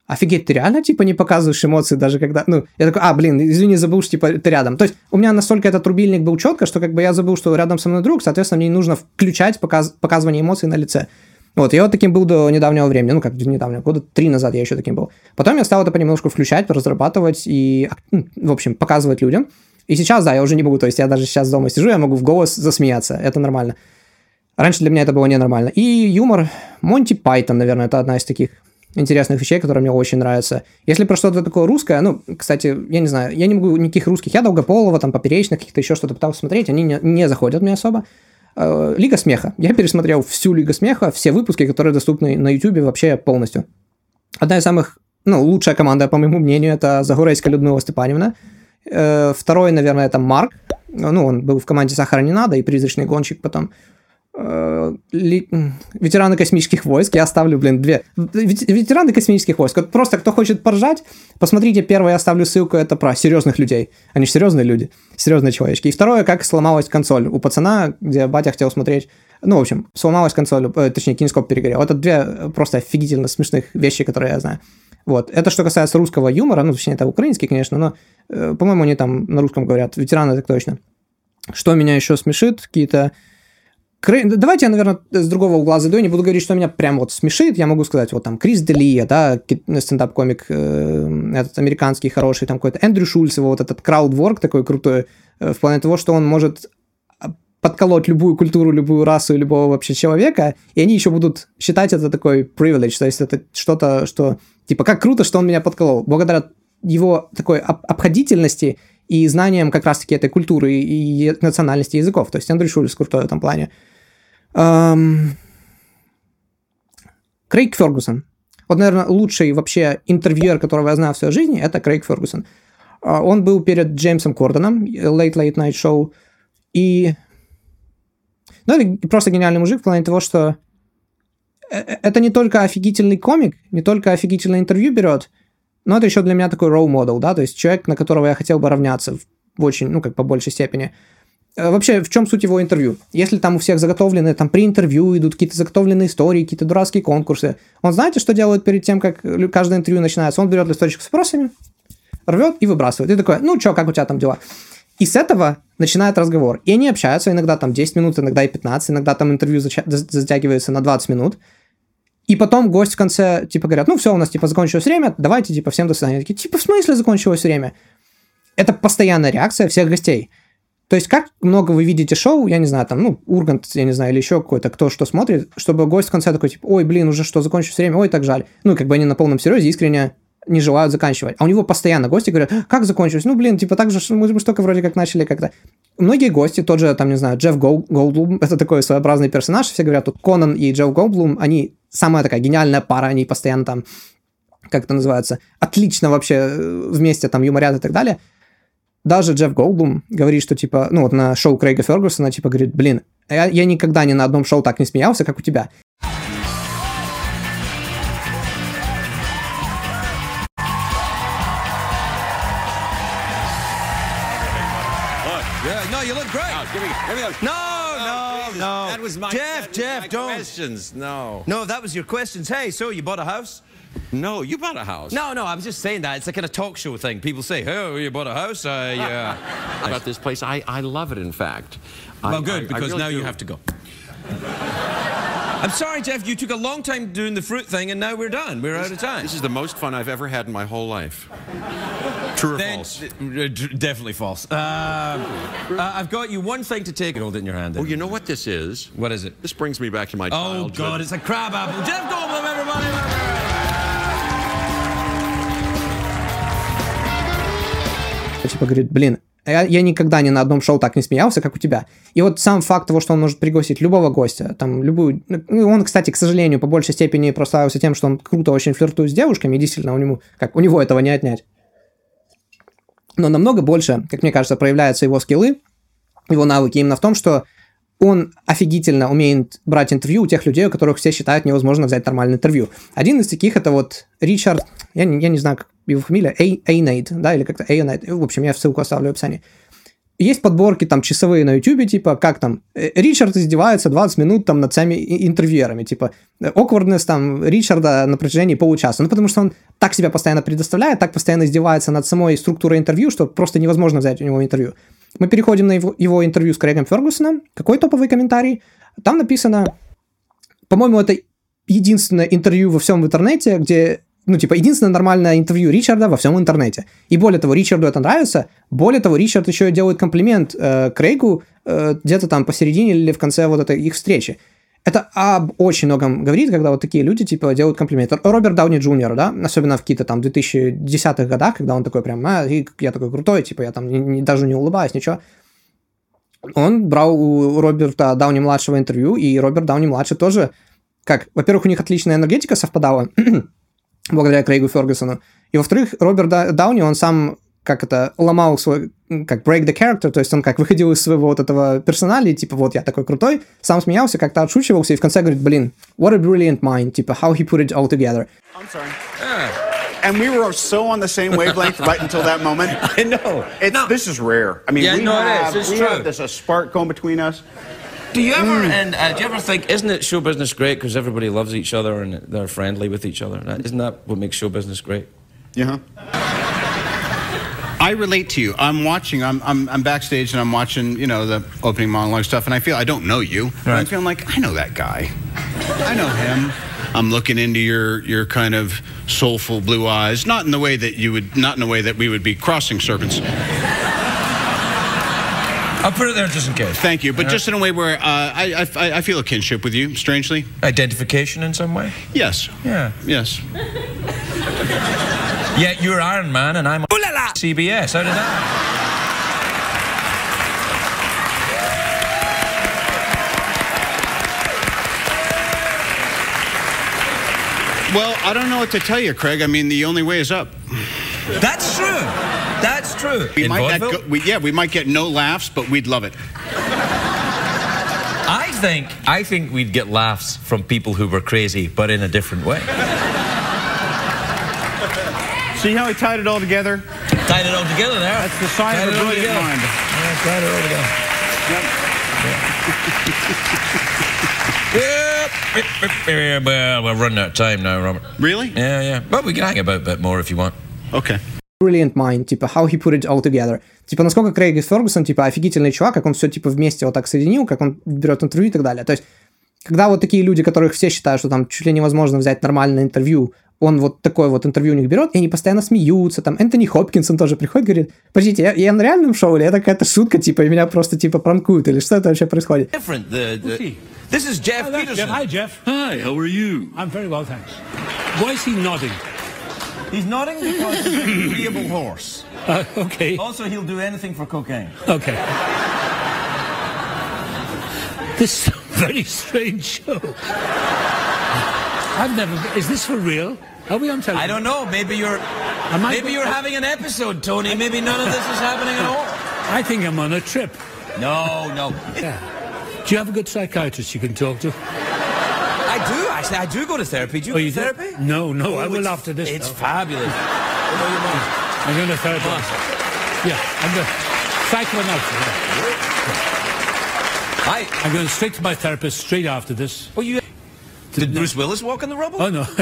[0.09, 2.43] офигеть, ты реально, типа, не показываешь эмоции даже когда...
[2.47, 4.77] Ну, я такой, а, блин, извини, забыл, что, типа, ты рядом.
[4.77, 7.55] То есть у меня настолько этот рубильник был четко, что, как бы, я забыл, что
[7.55, 9.95] рядом со мной друг, соответственно, мне не нужно включать показ...
[10.01, 11.09] показывание эмоций на лице.
[11.59, 14.55] Вот, я вот таким был до недавнего времени, ну, как до недавнего, года три назад
[14.55, 15.11] я еще таким был.
[15.35, 19.49] Потом я стал это понемножку включать, разрабатывать и, в общем, показывать людям.
[19.89, 21.99] И сейчас, да, я уже не могу, то есть я даже сейчас дома сижу, я
[21.99, 23.75] могу в голос засмеяться, это нормально.
[24.57, 25.69] Раньше для меня это было ненормально.
[25.69, 26.49] И юмор,
[26.81, 28.51] Монти Пайтон, наверное, это одна из таких
[28.95, 30.63] интересных вещей, которые мне очень нравятся.
[30.87, 34.33] Если про что-то такое русское, ну, кстати, я не знаю, я не могу никаких русских,
[34.35, 38.05] я Долгополова, там, Поперечных, каких-то еще что-то пытался смотреть, они не, не заходят мне особо.
[38.57, 39.55] Э, Лига смеха.
[39.59, 43.65] Я пересмотрел всю Лигу смеха, все выпуски, которые доступны на YouTube вообще полностью.
[44.39, 48.35] Одна из самых, ну, лучшая команда, по моему мнению, это Загорейская Людмила Степаневна.
[48.91, 50.53] Э, второй, наверное, это Марк.
[50.89, 53.71] Ну, он был в команде «Сахара не надо» и «Призрачный гонщик» потом.
[54.41, 58.05] Э, ветераны космических войск, я оставлю, блин, две.
[58.17, 59.85] Ветераны космических войск.
[59.91, 61.03] Просто кто хочет поржать,
[61.41, 63.91] посмотрите, первое я оставлю ссылку, это про серьезных людей.
[64.15, 65.89] Они же серьезные люди, серьезные человечки.
[65.89, 69.09] И второе, как сломалась консоль у пацана, где батя хотел смотреть
[69.41, 71.81] ну, в общем, сломалась консоль, э, точнее, кинескоп перегорел.
[71.81, 74.59] Это две просто офигительно смешных вещи, которые я знаю.
[75.07, 75.31] Вот.
[75.31, 77.95] Это что касается русского юмора, ну, точнее, это украинский, конечно, но,
[78.29, 79.97] э, по-моему, они там на русском говорят.
[79.97, 80.79] Ветераны, так точно.
[81.53, 82.63] Что меня еще смешит?
[82.63, 83.13] Какие-то
[84.07, 87.59] Давайте я, наверное, с другого угла зайду, не буду говорить, что меня прям вот смешит,
[87.59, 89.41] я могу сказать, вот там Крис Делия, да,
[89.81, 95.07] стендап-комик э, этот американский хороший, там какой-то Эндрю Шульц, его вот этот краудворк такой крутой,
[95.41, 96.71] э, в плане того, что он может
[97.61, 102.09] подколоть любую культуру, любую расу и любого вообще человека, и они еще будут считать это
[102.09, 106.05] такой privilege, то есть это что-то, что, типа, как круто, что он меня подколол.
[106.07, 106.45] Благодаря
[106.83, 108.79] его такой обходительности
[109.09, 112.31] и знанием как раз-таки этой культуры и национальности языков.
[112.31, 113.71] То есть Андрей Шульц крутой в этом плане.
[114.55, 115.37] Эм...
[117.49, 118.25] Крейг Фергусон.
[118.69, 122.47] Вот, наверное, лучший вообще интервьюер, которого я знаю в своей жизни, это Крейг Фергусон.
[123.01, 126.13] А, он был перед Джеймсом Кордоном, Late Late Night Show,
[126.75, 127.15] и...
[128.67, 130.57] Ну, это просто гениальный мужик в плане того, что
[131.71, 135.31] э, э, это не только офигительный комик, не только офигительное интервью берет,
[135.89, 138.35] но это еще для меня такой role model, да, то есть человек, на которого я
[138.35, 139.21] хотел бы равняться в,
[139.57, 140.93] в очень, ну, как по большей степени.
[141.57, 142.99] Э, вообще, в чем суть его интервью?
[143.15, 147.57] Если там у всех заготовлены, там при интервью идут какие-то заготовленные истории, какие-то дурацкие конкурсы,
[147.81, 150.43] он знаете, что делает перед тем, как каждое интервью начинается?
[150.43, 151.53] Он берет листочек с вопросами,
[152.27, 153.11] рвет и выбрасывает.
[153.11, 154.37] И такой, ну что, как у тебя там дела?
[154.99, 156.61] И с этого начинает разговор.
[156.67, 160.83] И они общаются иногда там 10 минут, иногда и 15, иногда там интервью затягивается на
[160.83, 161.39] 20 минут.
[162.29, 165.55] И потом гость в конце, типа, говорят, ну все, у нас, типа, закончилось время, давайте,
[165.55, 166.21] типа, всем до свидания.
[166.21, 167.73] Такие, типа, в смысле закончилось время?
[168.55, 170.31] Это постоянная реакция всех гостей.
[170.89, 173.93] То есть, как много вы видите шоу, я не знаю, там, ну, Ургант, я не
[173.93, 177.09] знаю, или еще какой-то, кто что смотрит, чтобы гость в конце такой, типа, ой, блин,
[177.09, 178.45] уже что, закончилось время, ой, так жаль.
[178.63, 180.15] Ну, как бы они на полном серьезе искренне
[180.49, 181.37] не желают заканчивать.
[181.39, 183.25] А у него постоянно гости говорят, как закончилось?
[183.25, 185.51] Ну, блин, типа так же, мы же только вроде как начали как-то.
[185.99, 190.05] Многие гости, тот же, там, не знаю, Джефф Голдблум, это такой своеобразный персонаж, все говорят,
[190.05, 193.85] тут Конан и Джефф Голдблум, они самая такая гениальная пара, они постоянно там,
[194.71, 198.19] как это называется, отлично вообще э, вместе там юморят и так далее.
[199.05, 203.03] Даже Джефф Голдблум говорит, что типа, ну вот на шоу Крейга Фергусона, типа говорит, блин,
[203.29, 205.71] я, я никогда ни на одном шоу так не смеялся, как у тебя.
[217.43, 218.59] No, no.
[218.59, 218.87] no.
[218.89, 220.35] That was my Jeff, Jeff, don't.
[220.35, 220.95] questions.
[220.95, 221.45] No.
[221.47, 222.49] No, that was your questions.
[222.49, 223.63] Hey, so you bought a house?
[224.13, 225.13] No, you bought a house.
[225.13, 226.19] No, no, I was just saying that.
[226.19, 227.21] It's like a talk show thing.
[227.21, 228.65] People say, oh, you bought a house?
[228.65, 229.37] I, uh...
[229.87, 231.79] About this place, I, I love it, in fact.
[232.23, 233.17] Well, I, good, I, because I really now do.
[233.17, 233.59] you have to go.
[235.61, 238.29] I'm sorry, Jeff, you took a long time doing the fruit thing, and now we're
[238.29, 238.63] done.
[238.63, 239.23] We're out of time.
[239.23, 241.29] This is the most fun I've ever had in my whole life.
[242.39, 243.03] True or then, false?
[243.03, 244.47] Uh, definitely false.
[244.53, 247.57] Um, uh, uh, I've got you one thing to take and hold it in your
[247.57, 247.77] hand.
[247.77, 248.91] Oh, you know what this is?
[248.95, 249.43] What is it?
[249.43, 250.71] This brings me back to my oh, childhood.
[250.71, 251.83] Oh, God, it's a crab apple.
[251.85, 252.87] Jeff Goldblum, everybody!
[258.49, 261.57] Типа говорит, блин, а я, я никогда ни на одном шоу так не смеялся, как
[261.57, 261.87] у тебя.
[262.15, 265.23] И вот сам факт того, что он может пригласить любого гостя, там, любую...
[265.29, 269.11] Ну, он, кстати, к сожалению, по большей степени прославился тем, что он круто очень флиртует
[269.11, 271.45] с девушками, и действительно, у него, как, у него этого не отнять.
[273.19, 275.59] Но намного больше, как мне кажется, проявляются его скиллы,
[276.31, 277.45] его навыки именно в том, что
[277.99, 282.37] он офигительно умеет брать интервью у тех людей, у которых все считают невозможно взять нормальное
[282.37, 282.69] интервью.
[282.95, 284.65] Один из таких это вот Ричард,
[284.95, 288.45] я не, я не знаю, как его фамилия, Эйнейд, да, или как-то Эйнейд, в общем,
[288.45, 289.43] я ссылку оставлю в описании.
[290.19, 294.61] Есть подборки там часовые на YouTube, типа, как там, э, Ричард издевается 20 минут там
[294.61, 294.95] над всеми
[295.27, 296.11] интервьюерами, типа,
[296.41, 301.13] окварднес там Ричарда на протяжении получаса, ну, потому что он так себя постоянно предоставляет, так
[301.13, 304.75] постоянно издевается над самой структурой интервью, что просто невозможно взять у него интервью.
[305.21, 307.43] Мы переходим на его, его интервью с Крэгом Фергусоном.
[307.55, 308.63] Какой топовый комментарий?
[309.05, 309.77] Там написано,
[310.67, 311.17] по-моему, это
[311.69, 316.85] единственное интервью во всем интернете, где ну, типа, единственное нормальное интервью Ричарда во всем интернете.
[317.09, 318.47] И более того, Ричарду это нравится.
[318.71, 323.47] Более того, Ричард еще делает комплимент э, Крейгу э, где-то там посередине или в конце
[323.47, 324.39] вот этой их встречи.
[324.85, 328.19] Это об очень многом говорит, когда вот такие люди, типа, делают комплименты.
[328.23, 332.45] Роберт Дауни Джуниор, да, особенно в какие-то там 2010-х годах, когда он такой прям, а,
[332.47, 335.21] я такой крутой, типа, я там не, не, даже не улыбаюсь, ничего.
[336.55, 340.51] Он брал у Роберта Дауни-младшего интервью, и Роберт Дауни-младший тоже,
[341.05, 343.09] как, во-первых, у них отличная энергетика совпадала,
[344.11, 345.21] благодаря Крейгу Фергюсону.
[345.53, 347.39] И во-вторых, Роберт Дауни, он сам
[347.69, 348.91] как это, ломал свой,
[349.27, 352.57] как break the character, то есть он как выходил из своего вот этого персонали, типа
[352.57, 356.19] вот я такой крутой, сам смеялся, как-то отшучивался, и в конце говорит, блин, what a
[356.19, 358.27] brilliant mind, типа how he put it all together.
[358.57, 358.89] I'm sorry.
[359.21, 359.51] Yeah.
[360.03, 362.71] And we were so on the same wavelength right until that moment.
[362.97, 363.45] I know.
[363.61, 363.87] It's, no.
[363.87, 364.63] This is rare.
[364.67, 365.63] I mean, yeah, we no, have, it is.
[365.63, 365.89] It's we true.
[365.89, 367.43] have this a spark going between us.
[368.13, 368.71] Do you ever mm.
[368.71, 371.75] and uh, do you ever think isn't it show business great because everybody loves each
[371.75, 373.39] other and they're friendly with each other?
[373.65, 375.09] Isn't that what makes show business great?
[375.55, 375.79] Yeah.
[377.81, 378.55] I relate to you.
[378.59, 379.23] I'm watching.
[379.23, 380.99] I'm, I'm, I'm backstage and I'm watching.
[380.99, 383.45] You know the opening monologue stuff, and I feel I don't know you.
[383.65, 383.79] Right.
[383.79, 385.11] I'm feeling like I know that guy.
[385.35, 386.53] I know him.
[386.95, 390.95] I'm looking into your your kind of soulful blue eyes, not in the way that
[390.97, 393.21] you would, not in the way that we would be crossing serpents.
[395.81, 396.77] I'll put it there just in case.
[396.79, 397.31] Thank you, but right.
[397.31, 400.45] just in a way where uh, I, I I feel a kinship with you, strangely.
[400.63, 401.93] Identification in some way.
[402.13, 402.49] Yes.
[402.65, 402.93] Yeah.
[403.07, 403.41] Yes.
[405.59, 407.33] Yet you're Iron Man and I'm Ooh la la!
[407.33, 407.93] CBS.
[407.95, 408.79] How did that?
[417.95, 419.41] Well, I don't know what to tell you, Craig.
[419.43, 420.49] I mean, the only way is up.
[421.41, 422.48] That's true.
[423.01, 423.43] That's true.
[423.43, 426.15] We might go, we, yeah, we might get no laughs, but we'd love it.
[428.31, 432.09] I think I think we'd get laughs from people who were crazy, but in a
[432.09, 432.61] different way.
[435.59, 436.83] See how he tied it all together?
[437.27, 438.19] Tied it all together there.
[438.19, 439.61] That's the sign tied of a brilliant mind.
[439.61, 440.89] Yeah, tied it all together.
[444.75, 445.31] Yep.
[446.45, 448.03] well, we're running out of time now, Robert.
[448.19, 448.49] Really?
[448.49, 449.01] Yeah, yeah.
[449.01, 450.55] But we can hang about a bit more if you want.
[450.93, 451.19] Okay.
[451.61, 453.61] Brilliant mind, типа, how he put it all together.
[453.85, 457.47] Типа, насколько Крейг Фергюсон, типа, офигительный чувак, как он все, типа, вместе вот так соединил,
[457.47, 458.85] как он берет интервью и так далее.
[458.85, 459.03] То есть,
[459.65, 463.35] когда вот такие люди, которых все считают, что там чуть ли невозможно взять нормальное интервью,
[463.59, 467.19] он вот такое вот интервью у них берет, и они постоянно смеются, там, Энтони Хопкинсон
[467.19, 470.49] тоже приходит, говорит, подождите, я, я на реальном шоу, или это какая-то шутка, типа, и
[470.49, 472.73] меня просто, типа, пранкуют, или что это вообще происходит?
[472.73, 474.95] This is Jeff Peterson.
[474.95, 475.09] Jeff.
[475.09, 475.51] Hi, Jeff.
[475.67, 476.71] Hi, how are you?
[476.77, 477.51] I'm very well, thanks.
[478.23, 478.93] Why is he nodding?
[479.91, 482.25] He's nodding because he's an agreeable horse.
[482.49, 483.15] Uh, okay.
[483.19, 484.71] Also, he'll do anything for cocaine.
[484.89, 485.13] Okay.
[488.17, 490.01] this is a very strange show.
[491.99, 492.59] I've never.
[492.59, 493.37] Is this for real?
[493.69, 494.17] Are we on television?
[494.17, 494.65] I don't know.
[494.65, 495.19] Maybe you're.
[495.83, 497.55] maybe you're having an episode, Tony.
[497.55, 499.05] Maybe none of this is happening at all.
[499.53, 500.57] I think I'm on a trip.
[500.99, 501.69] No, no.
[501.97, 502.19] Yeah.
[502.87, 504.55] Do you have a good psychiatrist you can talk to?
[505.69, 506.09] I do.
[506.09, 507.21] Actually, I do go to therapy.
[507.21, 507.97] Do you oh, go you to therapy?
[507.97, 508.03] Do?
[508.05, 508.55] No, no.
[508.55, 509.29] Oh, I will after this.
[509.29, 509.55] It's though.
[509.55, 510.13] fabulous.
[510.13, 512.25] I'm going to therapy.
[513.29, 513.93] Yeah, I'm going to
[514.49, 515.89] psychoanalysis.
[517.51, 519.95] I, I'm going straight to my therapist straight after this.
[519.97, 520.21] Well, you.
[520.93, 522.21] Did Bruce Willis walk in the rubble?
[522.21, 522.43] Oh no,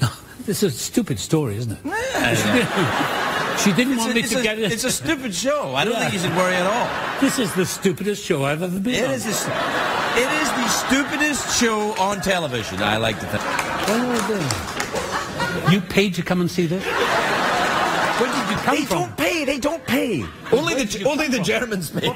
[0.00, 0.08] no.
[0.46, 1.78] This is a stupid story, isn't it?
[1.84, 3.56] Yeah.
[3.64, 4.72] she didn't it's want a, me to a, get it.
[4.72, 5.74] It's a stupid show.
[5.74, 6.00] I don't Yeah.
[6.00, 7.20] think you should worry at all.
[7.20, 9.10] This is the stupidest show I've ever been It on.
[9.12, 9.26] is.
[9.26, 12.82] A, it is the stupidest show on television.
[12.82, 13.42] I like to think.
[14.28, 15.72] Dear.
[15.72, 16.84] You paid to come and see this?
[16.84, 18.98] Where did you come They from?
[18.98, 19.44] don't pay.
[19.44, 20.24] They don't pay.
[20.52, 21.44] Only Where the only the from?
[21.44, 22.10] Germans pay.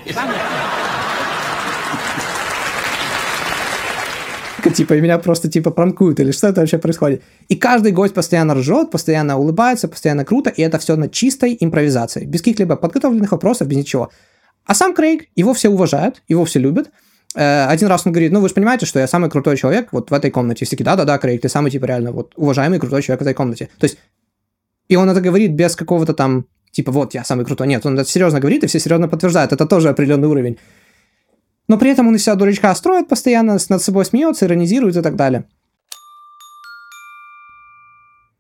[4.75, 7.23] типа, меня просто, типа, пранкуют, или что это вообще происходит.
[7.49, 12.25] И каждый гость постоянно ржет, постоянно улыбается, постоянно круто, и это все на чистой импровизации,
[12.25, 14.11] без каких-либо подготовленных вопросов, без ничего.
[14.67, 16.91] А сам Крейг, его все уважают, его все любят,
[17.35, 20.15] один раз он говорит, ну вы же понимаете, что я самый крутой человек вот в
[20.15, 20.65] этой комнате.
[20.65, 23.69] Все такие, да-да-да, Крейг, ты самый, типа, реально вот уважаемый крутой человек в этой комнате.
[23.79, 23.99] То есть,
[24.89, 27.67] и он это говорит без какого-то там, типа, вот, я самый крутой.
[27.67, 29.53] Нет, он это серьезно говорит, и все серьезно подтверждают.
[29.53, 30.59] Это тоже определенный уровень.
[31.67, 35.17] Но при этом он из себя дурачка строит постоянно, над собой смеется, иронизирует и так
[35.17, 35.45] далее.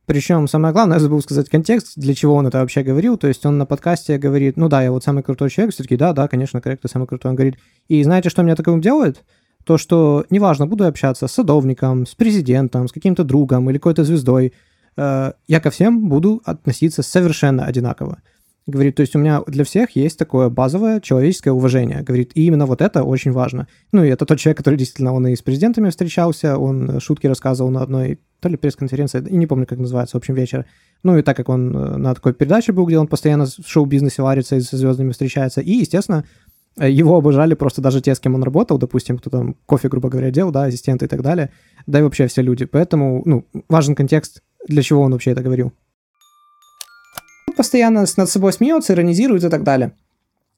[0.06, 3.16] Причем самое главное, я забыл сказать контекст, для чего он это вообще говорил.
[3.16, 5.96] То есть он на подкасте говорит, ну да, я вот самый крутой человек, все таки
[5.96, 7.30] да, да, конечно, корректно, самый крутой.
[7.30, 7.56] Он говорит,
[7.88, 9.24] и знаете, что меня таким делает?
[9.64, 14.52] То, что неважно, буду общаться с садовником, с президентом, с каким-то другом или какой-то звездой,
[14.96, 18.18] э, я ко всем буду относиться совершенно одинаково.
[18.66, 22.02] Говорит, то есть у меня для всех есть такое базовое человеческое уважение.
[22.02, 23.68] Говорит, и именно вот это очень важно.
[23.92, 27.70] Ну, и это тот человек, который действительно, он и с президентами встречался, он шутки рассказывал
[27.70, 30.64] на одной, то ли пресс-конференции, и не помню, как называется, в общем, вечер.
[31.02, 34.22] Ну, и так как он э, на такой передаче был, где он постоянно в шоу-бизнесе
[34.22, 36.24] варится и со звездами встречается, и, естественно,
[36.78, 40.08] э, его обожали просто даже те, с кем он работал, допустим, кто там кофе, грубо
[40.08, 41.50] говоря, делал, да, ассистенты и так далее,
[41.86, 42.64] да и вообще все люди.
[42.64, 45.74] Поэтому, ну, важен контекст, для чего он вообще это говорил
[47.56, 49.92] постоянно над собой смеется, иронизирует и так далее.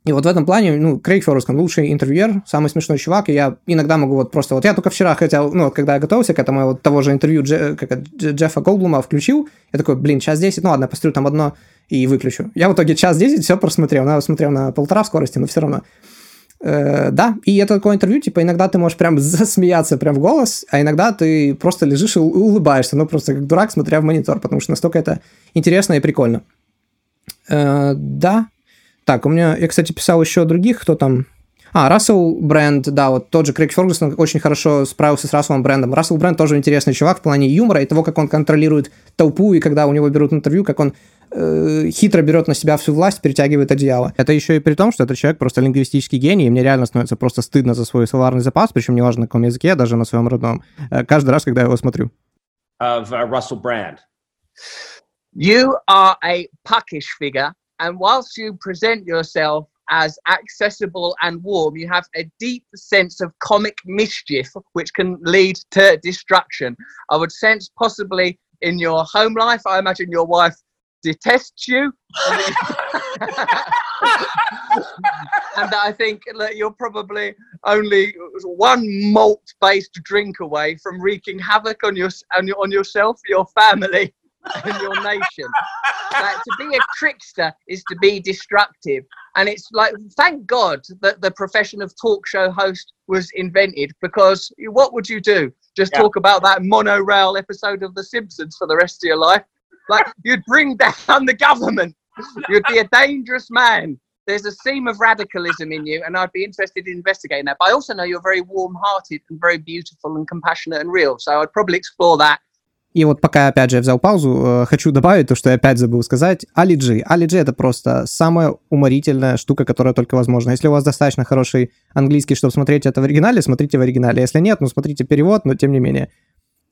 [0.07, 3.57] И вот в этом плане, ну, Крейг Феррускан лучший интервьюер, самый смешной чувак, и я
[3.67, 6.39] иногда могу вот просто, вот я только вчера хотел, ну, вот когда я готовился к
[6.39, 10.63] этому, вот того же интервью Дже, как, Джеффа Голблума включил, я такой, блин, час 10,
[10.63, 11.55] ну ладно, я посмотрю там одно
[11.89, 12.53] и выключу.
[12.55, 15.61] Я в итоге час 10 все просмотрел, ну, я смотрел на полтора скорости, но все
[15.61, 15.83] равно.
[16.61, 20.65] Э, да, и это такое интервью, типа, иногда ты можешь прям засмеяться прям в голос,
[20.71, 24.61] а иногда ты просто лежишь и улыбаешься, ну, просто как дурак, смотря в монитор, потому
[24.61, 25.21] что настолько это
[25.53, 26.43] интересно и прикольно.
[27.49, 28.49] Э, да.
[29.05, 31.27] Так, у меня, я, кстати, писал еще других, кто там...
[31.73, 35.93] А, Рассел Брэнд, да, вот тот же Крейг Фергюсон очень хорошо справился с Расселом Брэндом.
[35.93, 39.61] Рассел Брэнд тоже интересный чувак в плане юмора и того, как он контролирует толпу, и
[39.61, 40.95] когда у него берут интервью, как он
[41.33, 44.15] э, хитро берет на себя всю власть, перетягивает одеяло.
[44.17, 47.17] Это еще и при том, что этот человек просто лингвистический гений, и мне реально становится
[47.17, 50.63] просто стыдно за свой словарный запас, причем неважно на каком языке, даже на своем родном,
[50.91, 52.11] э, каждый раз, когда я его смотрю.
[52.83, 53.97] Of uh, Russell Brand.
[55.39, 61.87] You are a puckish figure, and whilst you present yourself as accessible and warm, you
[61.89, 66.75] have a deep sense of comic mischief, which can lead to destruction.
[67.11, 70.57] I would sense possibly in your home life, I imagine your wife
[71.03, 71.93] detests you.
[72.31, 72.55] and
[75.75, 77.35] I think that you're probably
[77.65, 83.21] only one malt based drink away from wreaking havoc on, your, on, your, on yourself,
[83.29, 84.15] your family,
[84.65, 85.49] in your nation.
[86.13, 89.05] like, to be a trickster is to be destructive.
[89.37, 94.53] And it's like, thank God that the profession of talk show host was invented because
[94.59, 95.53] what would you do?
[95.77, 96.01] Just yeah.
[96.01, 99.43] talk about that monorail episode of The Simpsons for the rest of your life?
[99.89, 101.95] Like, you'd bring down the government.
[102.49, 103.99] You'd be a dangerous man.
[104.27, 107.59] There's a seam of radicalism in you, and I'd be interested in investigating that.
[107.61, 111.17] But I also know you're very warm hearted and very beautiful and compassionate and real.
[111.19, 112.41] So I'd probably explore that
[112.97, 115.77] И вот пока, я опять же, взял паузу, э, хочу добавить то, что я опять
[115.77, 116.47] забыл сказать.
[116.57, 120.53] Ali G— это просто самая уморительная штука, которая только возможна.
[120.53, 124.23] Если у вас достаточно хороший английский, чтобы смотреть это в оригинале, смотрите в оригинале.
[124.23, 126.09] Если нет, ну, смотрите перевод, но тем не менее.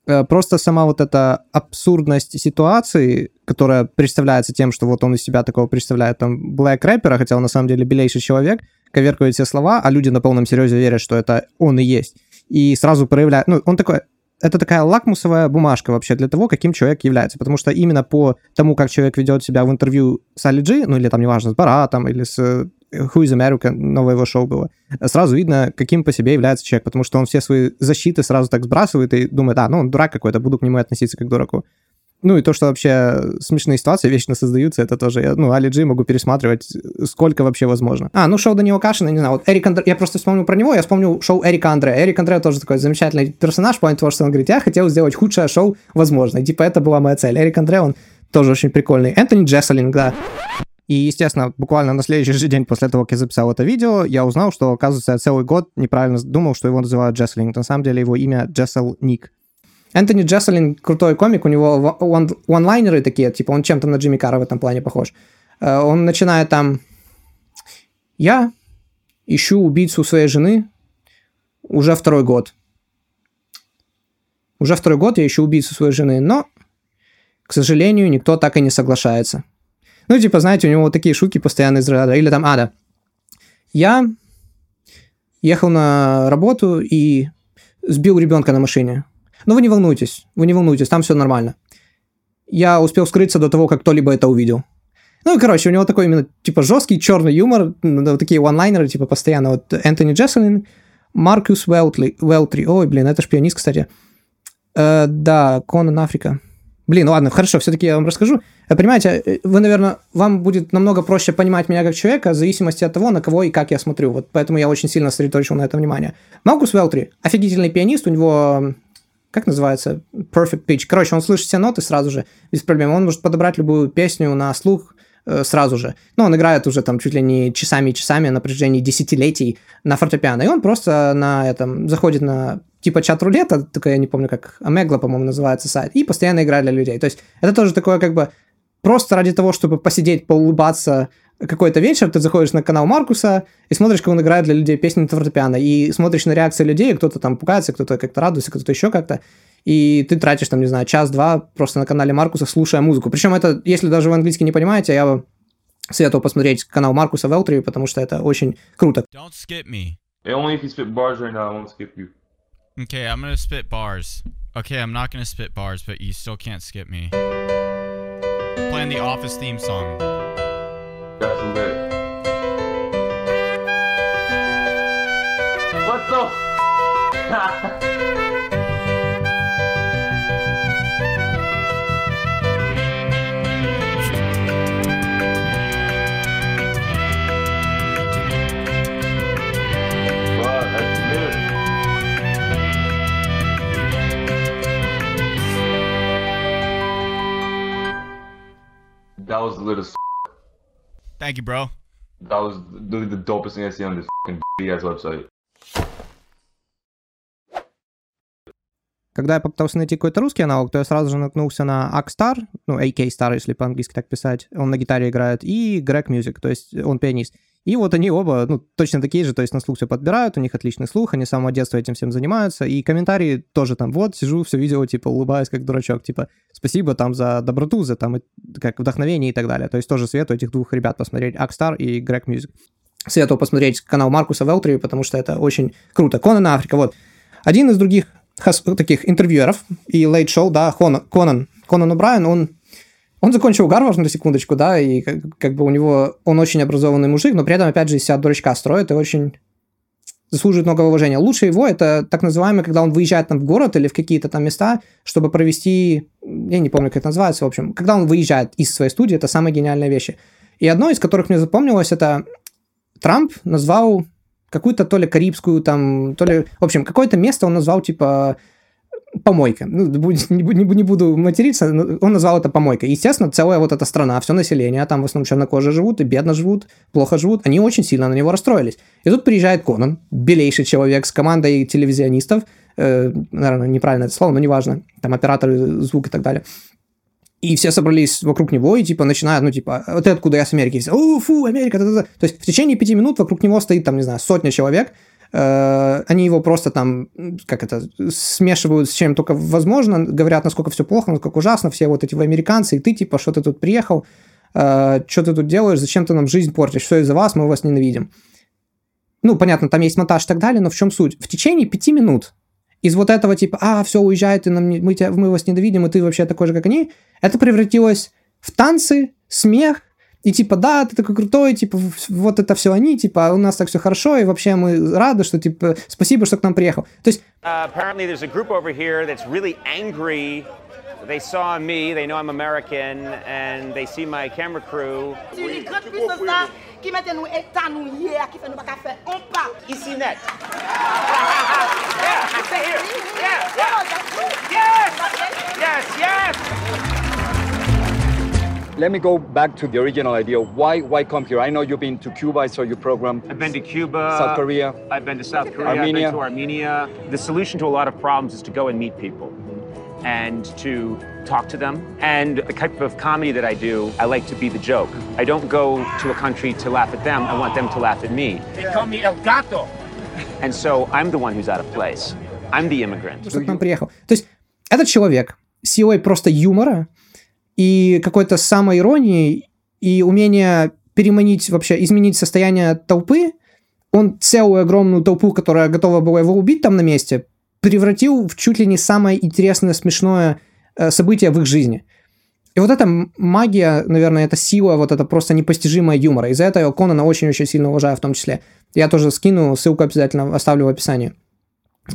[0.06, 5.42] Э, просто сама вот эта абсурдность ситуации, которая представляется тем, что вот он из себя
[5.42, 8.60] такого представляет, там, Black рэпера, хотя он на самом деле белейший человек,
[8.92, 12.16] коверкает все слова, а люди на полном серьезе верят, что это он и есть.
[12.48, 13.46] И сразу проявляет...
[13.46, 14.00] Ну, он такой
[14.44, 17.38] это такая лакмусовая бумажка вообще для того, каким человек является.
[17.38, 20.98] Потому что именно по тому, как человек ведет себя в интервью с Али Джи, ну
[20.98, 24.68] или там, неважно, с Баратом или с э, Who is America, новое его шоу было,
[25.06, 28.64] сразу видно, каким по себе является человек, потому что он все свои защиты сразу так
[28.64, 31.64] сбрасывает и думает, а, ну он дурак какой-то, буду к нему относиться как к дураку.
[32.24, 35.84] Ну и то, что вообще смешные ситуации вечно создаются, это тоже, я, ну, Али Джи
[35.84, 36.66] могу пересматривать
[37.04, 38.08] сколько вообще возможно.
[38.14, 40.74] А, ну шоу Данила Кашина, не знаю, вот Эрик Андре, я просто вспомнил про него,
[40.74, 41.94] я вспомнил шоу Эрика Андре.
[41.96, 45.48] Эрик Андре тоже такой замечательный персонаж, в того, что он говорит, я хотел сделать худшее
[45.48, 47.38] шоу возможно, и типа это была моя цель.
[47.38, 47.94] Эрик Андре, он
[48.32, 49.12] тоже очень прикольный.
[49.12, 50.14] Энтони Джесселинг, да.
[50.86, 54.24] И, естественно, буквально на следующий же день после того, как я записал это видео, я
[54.24, 57.56] узнал, что, оказывается, я целый год неправильно думал, что его называют Джесселинг.
[57.56, 59.30] На самом деле его имя Джессел Ник.
[59.94, 61.96] Энтони Джесселин крутой комик, у него
[62.48, 65.14] онлайнеры такие, типа он чем-то на Джимми Карра в этом плане похож.
[65.60, 66.80] Э, он начинает там...
[68.18, 68.52] Я
[69.26, 70.68] ищу убийцу своей жены
[71.62, 72.54] уже второй год.
[74.58, 76.46] Уже второй год я ищу убийцу своей жены, но,
[77.44, 79.44] к сожалению, никто так и не соглашается.
[80.08, 82.14] Ну, типа, знаете, у него вот такие шутки постоянно из ряда.
[82.14, 82.72] Или там, а, да.
[83.72, 84.06] Я
[85.42, 87.28] ехал на работу и
[87.82, 89.04] сбил ребенка на машине.
[89.46, 91.54] Но вы не волнуйтесь, вы не волнуйтесь, там все нормально.
[92.46, 94.62] Я успел скрыться до того, как кто-либо это увидел.
[95.24, 99.50] Ну, короче, у него такой именно, типа, жесткий черный юмор, вот такие онлайнеры, типа, постоянно.
[99.50, 100.66] Вот Энтони Джесселин,
[101.14, 103.86] Маркус Велтри, Велтри, ой, блин, это ж пианист, кстати.
[104.74, 106.40] Э, да, Конан Африка.
[106.86, 108.42] Блин, ладно, хорошо, все-таки я вам расскажу.
[108.68, 112.84] Э, понимаете, э, вы, наверное, вам будет намного проще понимать меня как человека в зависимости
[112.84, 114.10] от того, на кого и как я смотрю.
[114.10, 116.12] Вот поэтому я очень сильно сосредоточил на этом внимание.
[116.44, 118.74] Маркус Велтри, офигительный пианист, у него
[119.34, 120.84] как называется, perfect pitch.
[120.88, 122.92] Короче, он слышит все ноты сразу же, без проблем.
[122.92, 124.94] Он может подобрать любую песню на слух
[125.26, 125.96] э, сразу же.
[126.16, 129.96] Ну, он играет уже там чуть ли не часами и часами на протяжении десятилетий на
[129.96, 130.42] фортепиано.
[130.42, 134.98] И он просто на этом заходит на типа чат-рулета, только я не помню, как Омегла,
[134.98, 136.98] по-моему, называется сайт, и постоянно играет для людей.
[137.00, 138.28] То есть это тоже такое как бы
[138.82, 141.08] просто ради того, чтобы посидеть, поулыбаться,
[141.38, 145.02] какой-то вечер, ты заходишь на канал Маркуса и смотришь, как он играет для людей песни
[145.02, 148.90] на фортепиано, и смотришь на реакции людей, кто-то там пугается, кто-то как-то радуется, кто-то еще
[148.90, 149.20] как-то,
[149.64, 153.10] и ты тратишь там, не знаю, час-два просто на канале Маркуса, слушая музыку.
[153.10, 155.24] Причем это, если даже вы английский не понимаете, я бы
[155.90, 159.04] советовал посмотреть канал Маркуса Велтри, потому что это очень круто.
[159.14, 159.96] Don't skip me.
[160.24, 162.08] Only if you spit bars right now, I won't skip you.
[162.78, 164.22] Okay, I'm gonna spit bars.
[164.56, 167.10] Okay, I'm not gonna spit bars, but you still can't skip me.
[168.70, 170.13] Playing the Office theme song.
[171.18, 171.74] That's lit.
[175.86, 176.20] What the?
[177.94, 177.94] that's.
[199.26, 199.84] That was the little.
[201.24, 201.70] Thank you, bro.
[202.20, 205.24] That was literally the dopest thing I see on this fucking ass website.
[209.14, 212.78] Когда я попытался найти какой-то русский аналог, то я сразу же наткнулся на Akstar, ну,
[212.78, 216.74] AK Star, если по-английски так писать, он на гитаре играет, и Greg Music, то есть
[216.74, 217.34] он пианист.
[217.64, 220.40] И вот они оба, ну, точно такие же, то есть на слух все подбирают, у
[220.40, 224.14] них отличный слух, они с самого детства этим всем занимаются, и комментарии тоже там, вот,
[224.14, 228.16] сижу, все видео, типа, улыбаюсь как дурачок, типа, спасибо там за доброту, за там,
[228.60, 229.68] как вдохновение и так далее.
[229.68, 232.50] То есть тоже советую этих двух ребят посмотреть, Акстар и Грег Music.
[233.06, 236.18] Советую посмотреть канал Маркуса Велтри, потому что это очень круто.
[236.18, 236.94] Конан Африка, вот.
[237.44, 238.06] Один из других
[238.76, 242.50] таких интервьюеров и лейт шоу, да, Конан, Конан О'Брайен, он
[243.24, 246.18] он закончил Гарвард, на секундочку, да, и как, как бы у него...
[246.24, 249.38] Он очень образованный мужик, но при этом, опять же, из себя дурачка строит и очень
[250.30, 251.16] заслуживает много уважения.
[251.16, 254.44] Лучше его это так называемый, когда он выезжает там в город или в какие-то там
[254.44, 258.74] места, чтобы провести, я не помню, как это называется, в общем, когда он выезжает из
[258.74, 260.18] своей студии, это самые гениальные вещи.
[260.58, 262.26] И одно из которых мне запомнилось, это
[263.00, 264.04] Трамп назвал
[264.50, 268.36] какую-то то ли карибскую там, то ли, в общем, какое-то место он назвал типа
[269.24, 269.66] помойка.
[269.66, 271.66] Ну, не, не, не буду материться,
[272.00, 272.90] он назвал это помойкой.
[272.90, 276.34] Естественно, целая вот эта страна, все население, а там в основном чернокожие живут, и бедно
[276.34, 278.78] живут, плохо живут, они очень сильно на него расстроились.
[279.02, 282.44] И тут приезжает Конан, белейший человек с командой телевизионистов,
[282.76, 286.44] э, наверное, неправильно это слово, но неважно, там операторы звук и так далее.
[287.40, 290.54] И все собрались вокруг него и, типа, начинают, ну, типа, вот это откуда я с
[290.54, 290.78] Америки.
[290.78, 292.02] Все, О, фу, Америка, да, да, да.
[292.02, 295.13] То есть в течение пяти минут вокруг него стоит, там, не знаю, сотня человек, Э,
[295.36, 297.08] они его просто там,
[297.46, 302.04] как это, смешивают с чем только возможно, говорят, насколько все плохо, насколько ужасно, все вот
[302.04, 304.06] эти вы американцы, и ты, типа, что ты тут приехал,
[304.54, 307.64] э, что ты тут делаешь, зачем ты нам жизнь портишь, все из-за вас, мы вас
[307.64, 308.12] ненавидим.
[309.22, 311.16] Ну, понятно, там есть монтаж и так далее, но в чем суть?
[311.18, 312.34] В течение пяти минут
[312.80, 315.90] из вот этого типа, а, все, уезжай, ты нам, мы, тебя, мы вас ненавидим, и
[315.90, 319.82] ты вообще такой же, как они, это превратилось в танцы, смех,
[320.24, 323.68] и типа, да, ты такой крутой, типа, вот это все они, типа, у нас так
[323.68, 326.86] все хорошо, и вообще мы рады, что, типа, спасибо, что к нам приехал.
[327.02, 327.22] То есть...
[327.42, 330.46] Uh, apparently there's a group over here that's really angry.
[331.06, 335.14] They saw me, they know I'm American, and they see my camera crew.
[339.68, 340.18] Ici net.
[342.00, 342.80] yeah, stay here.
[343.20, 343.82] Yeah, yeah.
[344.50, 344.92] Yes,
[345.58, 347.03] yes, yes.
[348.77, 350.39] Let me go back to the original idea.
[350.39, 351.41] Why why come here?
[351.41, 352.39] I know you've been to Cuba.
[352.39, 353.21] I saw your program.
[353.29, 354.15] I've been to Cuba.
[354.17, 354.73] South Korea.
[354.89, 355.67] I've been to South Korea.
[355.67, 356.07] Armenia.
[356.07, 356.89] I've been to Armenia.
[357.09, 359.33] The solution to a lot of problems is to go and meet people
[360.05, 361.83] and to talk to them.
[361.99, 364.89] And the type of comedy that I do, I like to be the joke.
[365.17, 367.23] I don't go to a country to laugh at them.
[367.23, 368.39] I want them to laugh at me.
[368.55, 369.67] They call me El Gato.
[370.41, 372.15] And so I'm the one who's out of place.
[372.53, 373.29] I'm the immigrant.
[373.29, 373.91] Что к нам приехал.
[374.07, 374.25] То есть
[374.69, 376.87] этот человек силой просто юмора
[377.56, 379.48] и какой-то самоиронии
[379.80, 383.32] и умение переманить вообще, изменить состояние толпы,
[383.92, 387.26] он целую огромную толпу, которая готова была его убить там на месте,
[387.60, 390.40] превратил в чуть ли не самое интересное, смешное
[390.76, 391.84] э, событие в их жизни.
[392.54, 392.86] И вот эта
[393.16, 396.28] магия, наверное, это сила, вот это просто непостижимая юмора.
[396.28, 398.40] Из-за этого Конана очень-очень сильно уважаю в том числе.
[398.74, 401.14] Я тоже скину, ссылку обязательно оставлю в описании.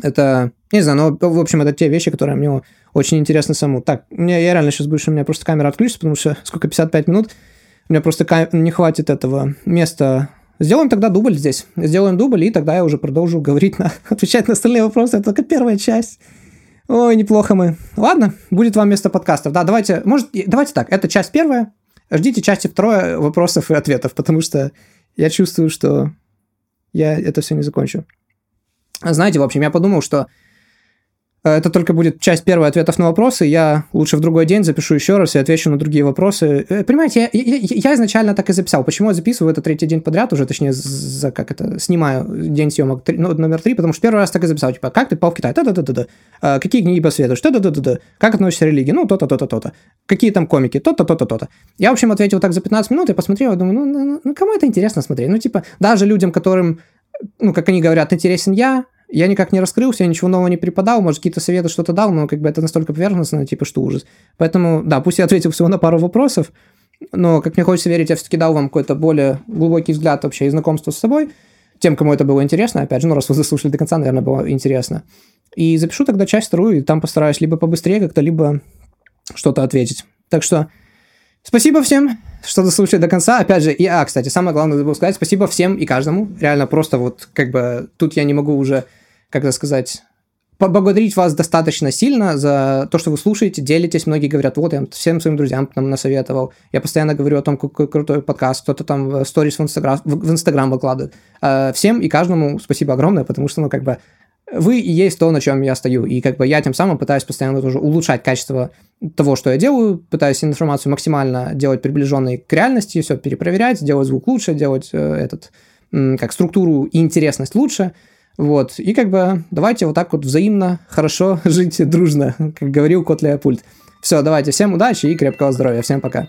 [0.01, 2.61] Это, не знаю, но, в общем, это те вещи, которые мне
[2.93, 3.81] очень интересны саму.
[3.81, 7.07] Так, мне, я реально сейчас больше, у меня просто камера отключится, потому что сколько, 55
[7.07, 7.29] минут,
[7.87, 10.29] у меня просто не хватит этого места
[10.59, 11.65] Сделаем тогда дубль здесь.
[11.77, 13.91] Сделаем дубль, и тогда я уже продолжу говорить на...
[14.09, 15.17] отвечать на остальные вопросы.
[15.17, 16.19] Это только первая часть.
[16.87, 17.77] Ой, неплохо мы.
[17.95, 19.53] Ладно, будет вам место подкастов.
[19.53, 21.71] Да, давайте, может, давайте так, это часть первая.
[22.11, 24.71] Ждите части второй вопросов и ответов, потому что
[25.15, 26.11] я чувствую, что
[26.91, 28.05] я это все не закончу.
[29.01, 30.27] Знаете, в общем, я подумал, что
[31.43, 33.45] Э, это только будет часть первой ответов на вопросы.
[33.45, 36.65] Я лучше в другой день запишу еще раз и отвечу на другие вопросы.
[36.69, 38.83] Э, понимаете, я, я, я изначально так и записал.
[38.83, 43.03] Почему я записываю это третий день подряд уже, точнее, за как это, снимаю день съемок
[43.07, 44.73] ну, номер три, потому что первый раз так и записал.
[44.73, 45.53] Типа, как ты попал в Китай?
[45.53, 46.07] Да-да-да-да.
[46.41, 47.41] А, какие книги посоветуешь?
[47.41, 47.99] Да-да-да-да.
[48.17, 48.91] Как относишься к религии?
[48.91, 49.73] Ну, то-то, то-то, то-то.
[50.05, 50.79] Какие там комики?
[50.79, 51.47] То-то, то-то, то-то.
[51.77, 54.53] Я, в общем, ответил так за 15 минут, я посмотрел, думаю, ну, ну, ну, кому
[54.53, 55.29] это интересно смотреть?
[55.29, 56.79] Ну, типа, даже людям, которым,
[57.39, 61.01] ну, как они говорят, интересен я, я никак не раскрылся, я ничего нового не преподал,
[61.01, 64.05] может, какие-то советы что-то дал, но как бы это настолько поверхностно, типа, что ужас.
[64.37, 66.51] Поэтому, да, пусть я ответил всего на пару вопросов,
[67.11, 70.49] но, как мне хочется верить, я все-таки дал вам какой-то более глубокий взгляд вообще и
[70.49, 71.31] знакомство с собой,
[71.79, 74.49] тем, кому это было интересно, опять же, ну, раз вы заслушали до конца, наверное, было
[74.49, 75.03] интересно.
[75.55, 78.61] И запишу тогда часть вторую, и там постараюсь либо побыстрее как-то, либо
[79.33, 80.05] что-то ответить.
[80.29, 80.67] Так что
[81.43, 83.39] спасибо всем, что дослушали до конца.
[83.39, 86.29] Опять же, и, а, кстати, самое главное забыл сказать, спасибо всем и каждому.
[86.39, 88.85] Реально просто вот как бы тут я не могу уже
[89.29, 90.01] как это сказать,
[90.57, 94.07] поблагодарить вас достаточно сильно за то, что вы слушаете, делитесь.
[94.07, 96.53] Многие говорят, вот, я всем своим друзьям там насоветовал.
[96.71, 98.63] Я постоянно говорю о том, какой крутой подкаст.
[98.63, 101.13] Кто-то там сторис в Инстаграм, в Инстаграм выкладывает.
[101.41, 103.99] А, всем и каждому спасибо огромное, потому что, ну, как бы,
[104.51, 106.05] вы и есть то, на чем я стою.
[106.05, 108.71] И как бы я тем самым пытаюсь постоянно тоже улучшать качество
[109.15, 114.27] того, что я делаю, пытаюсь информацию максимально делать приближенной к реальности, все перепроверять, делать звук
[114.27, 115.51] лучше, делать э, этот,
[115.91, 117.93] как структуру и интересность лучше–
[118.39, 118.79] вот.
[118.79, 123.65] И как бы давайте вот так вот взаимно, хорошо жить дружно, как говорил кот Леопольд.
[124.01, 125.81] Все, давайте, всем удачи и крепкого здоровья.
[125.81, 126.25] Всем пока.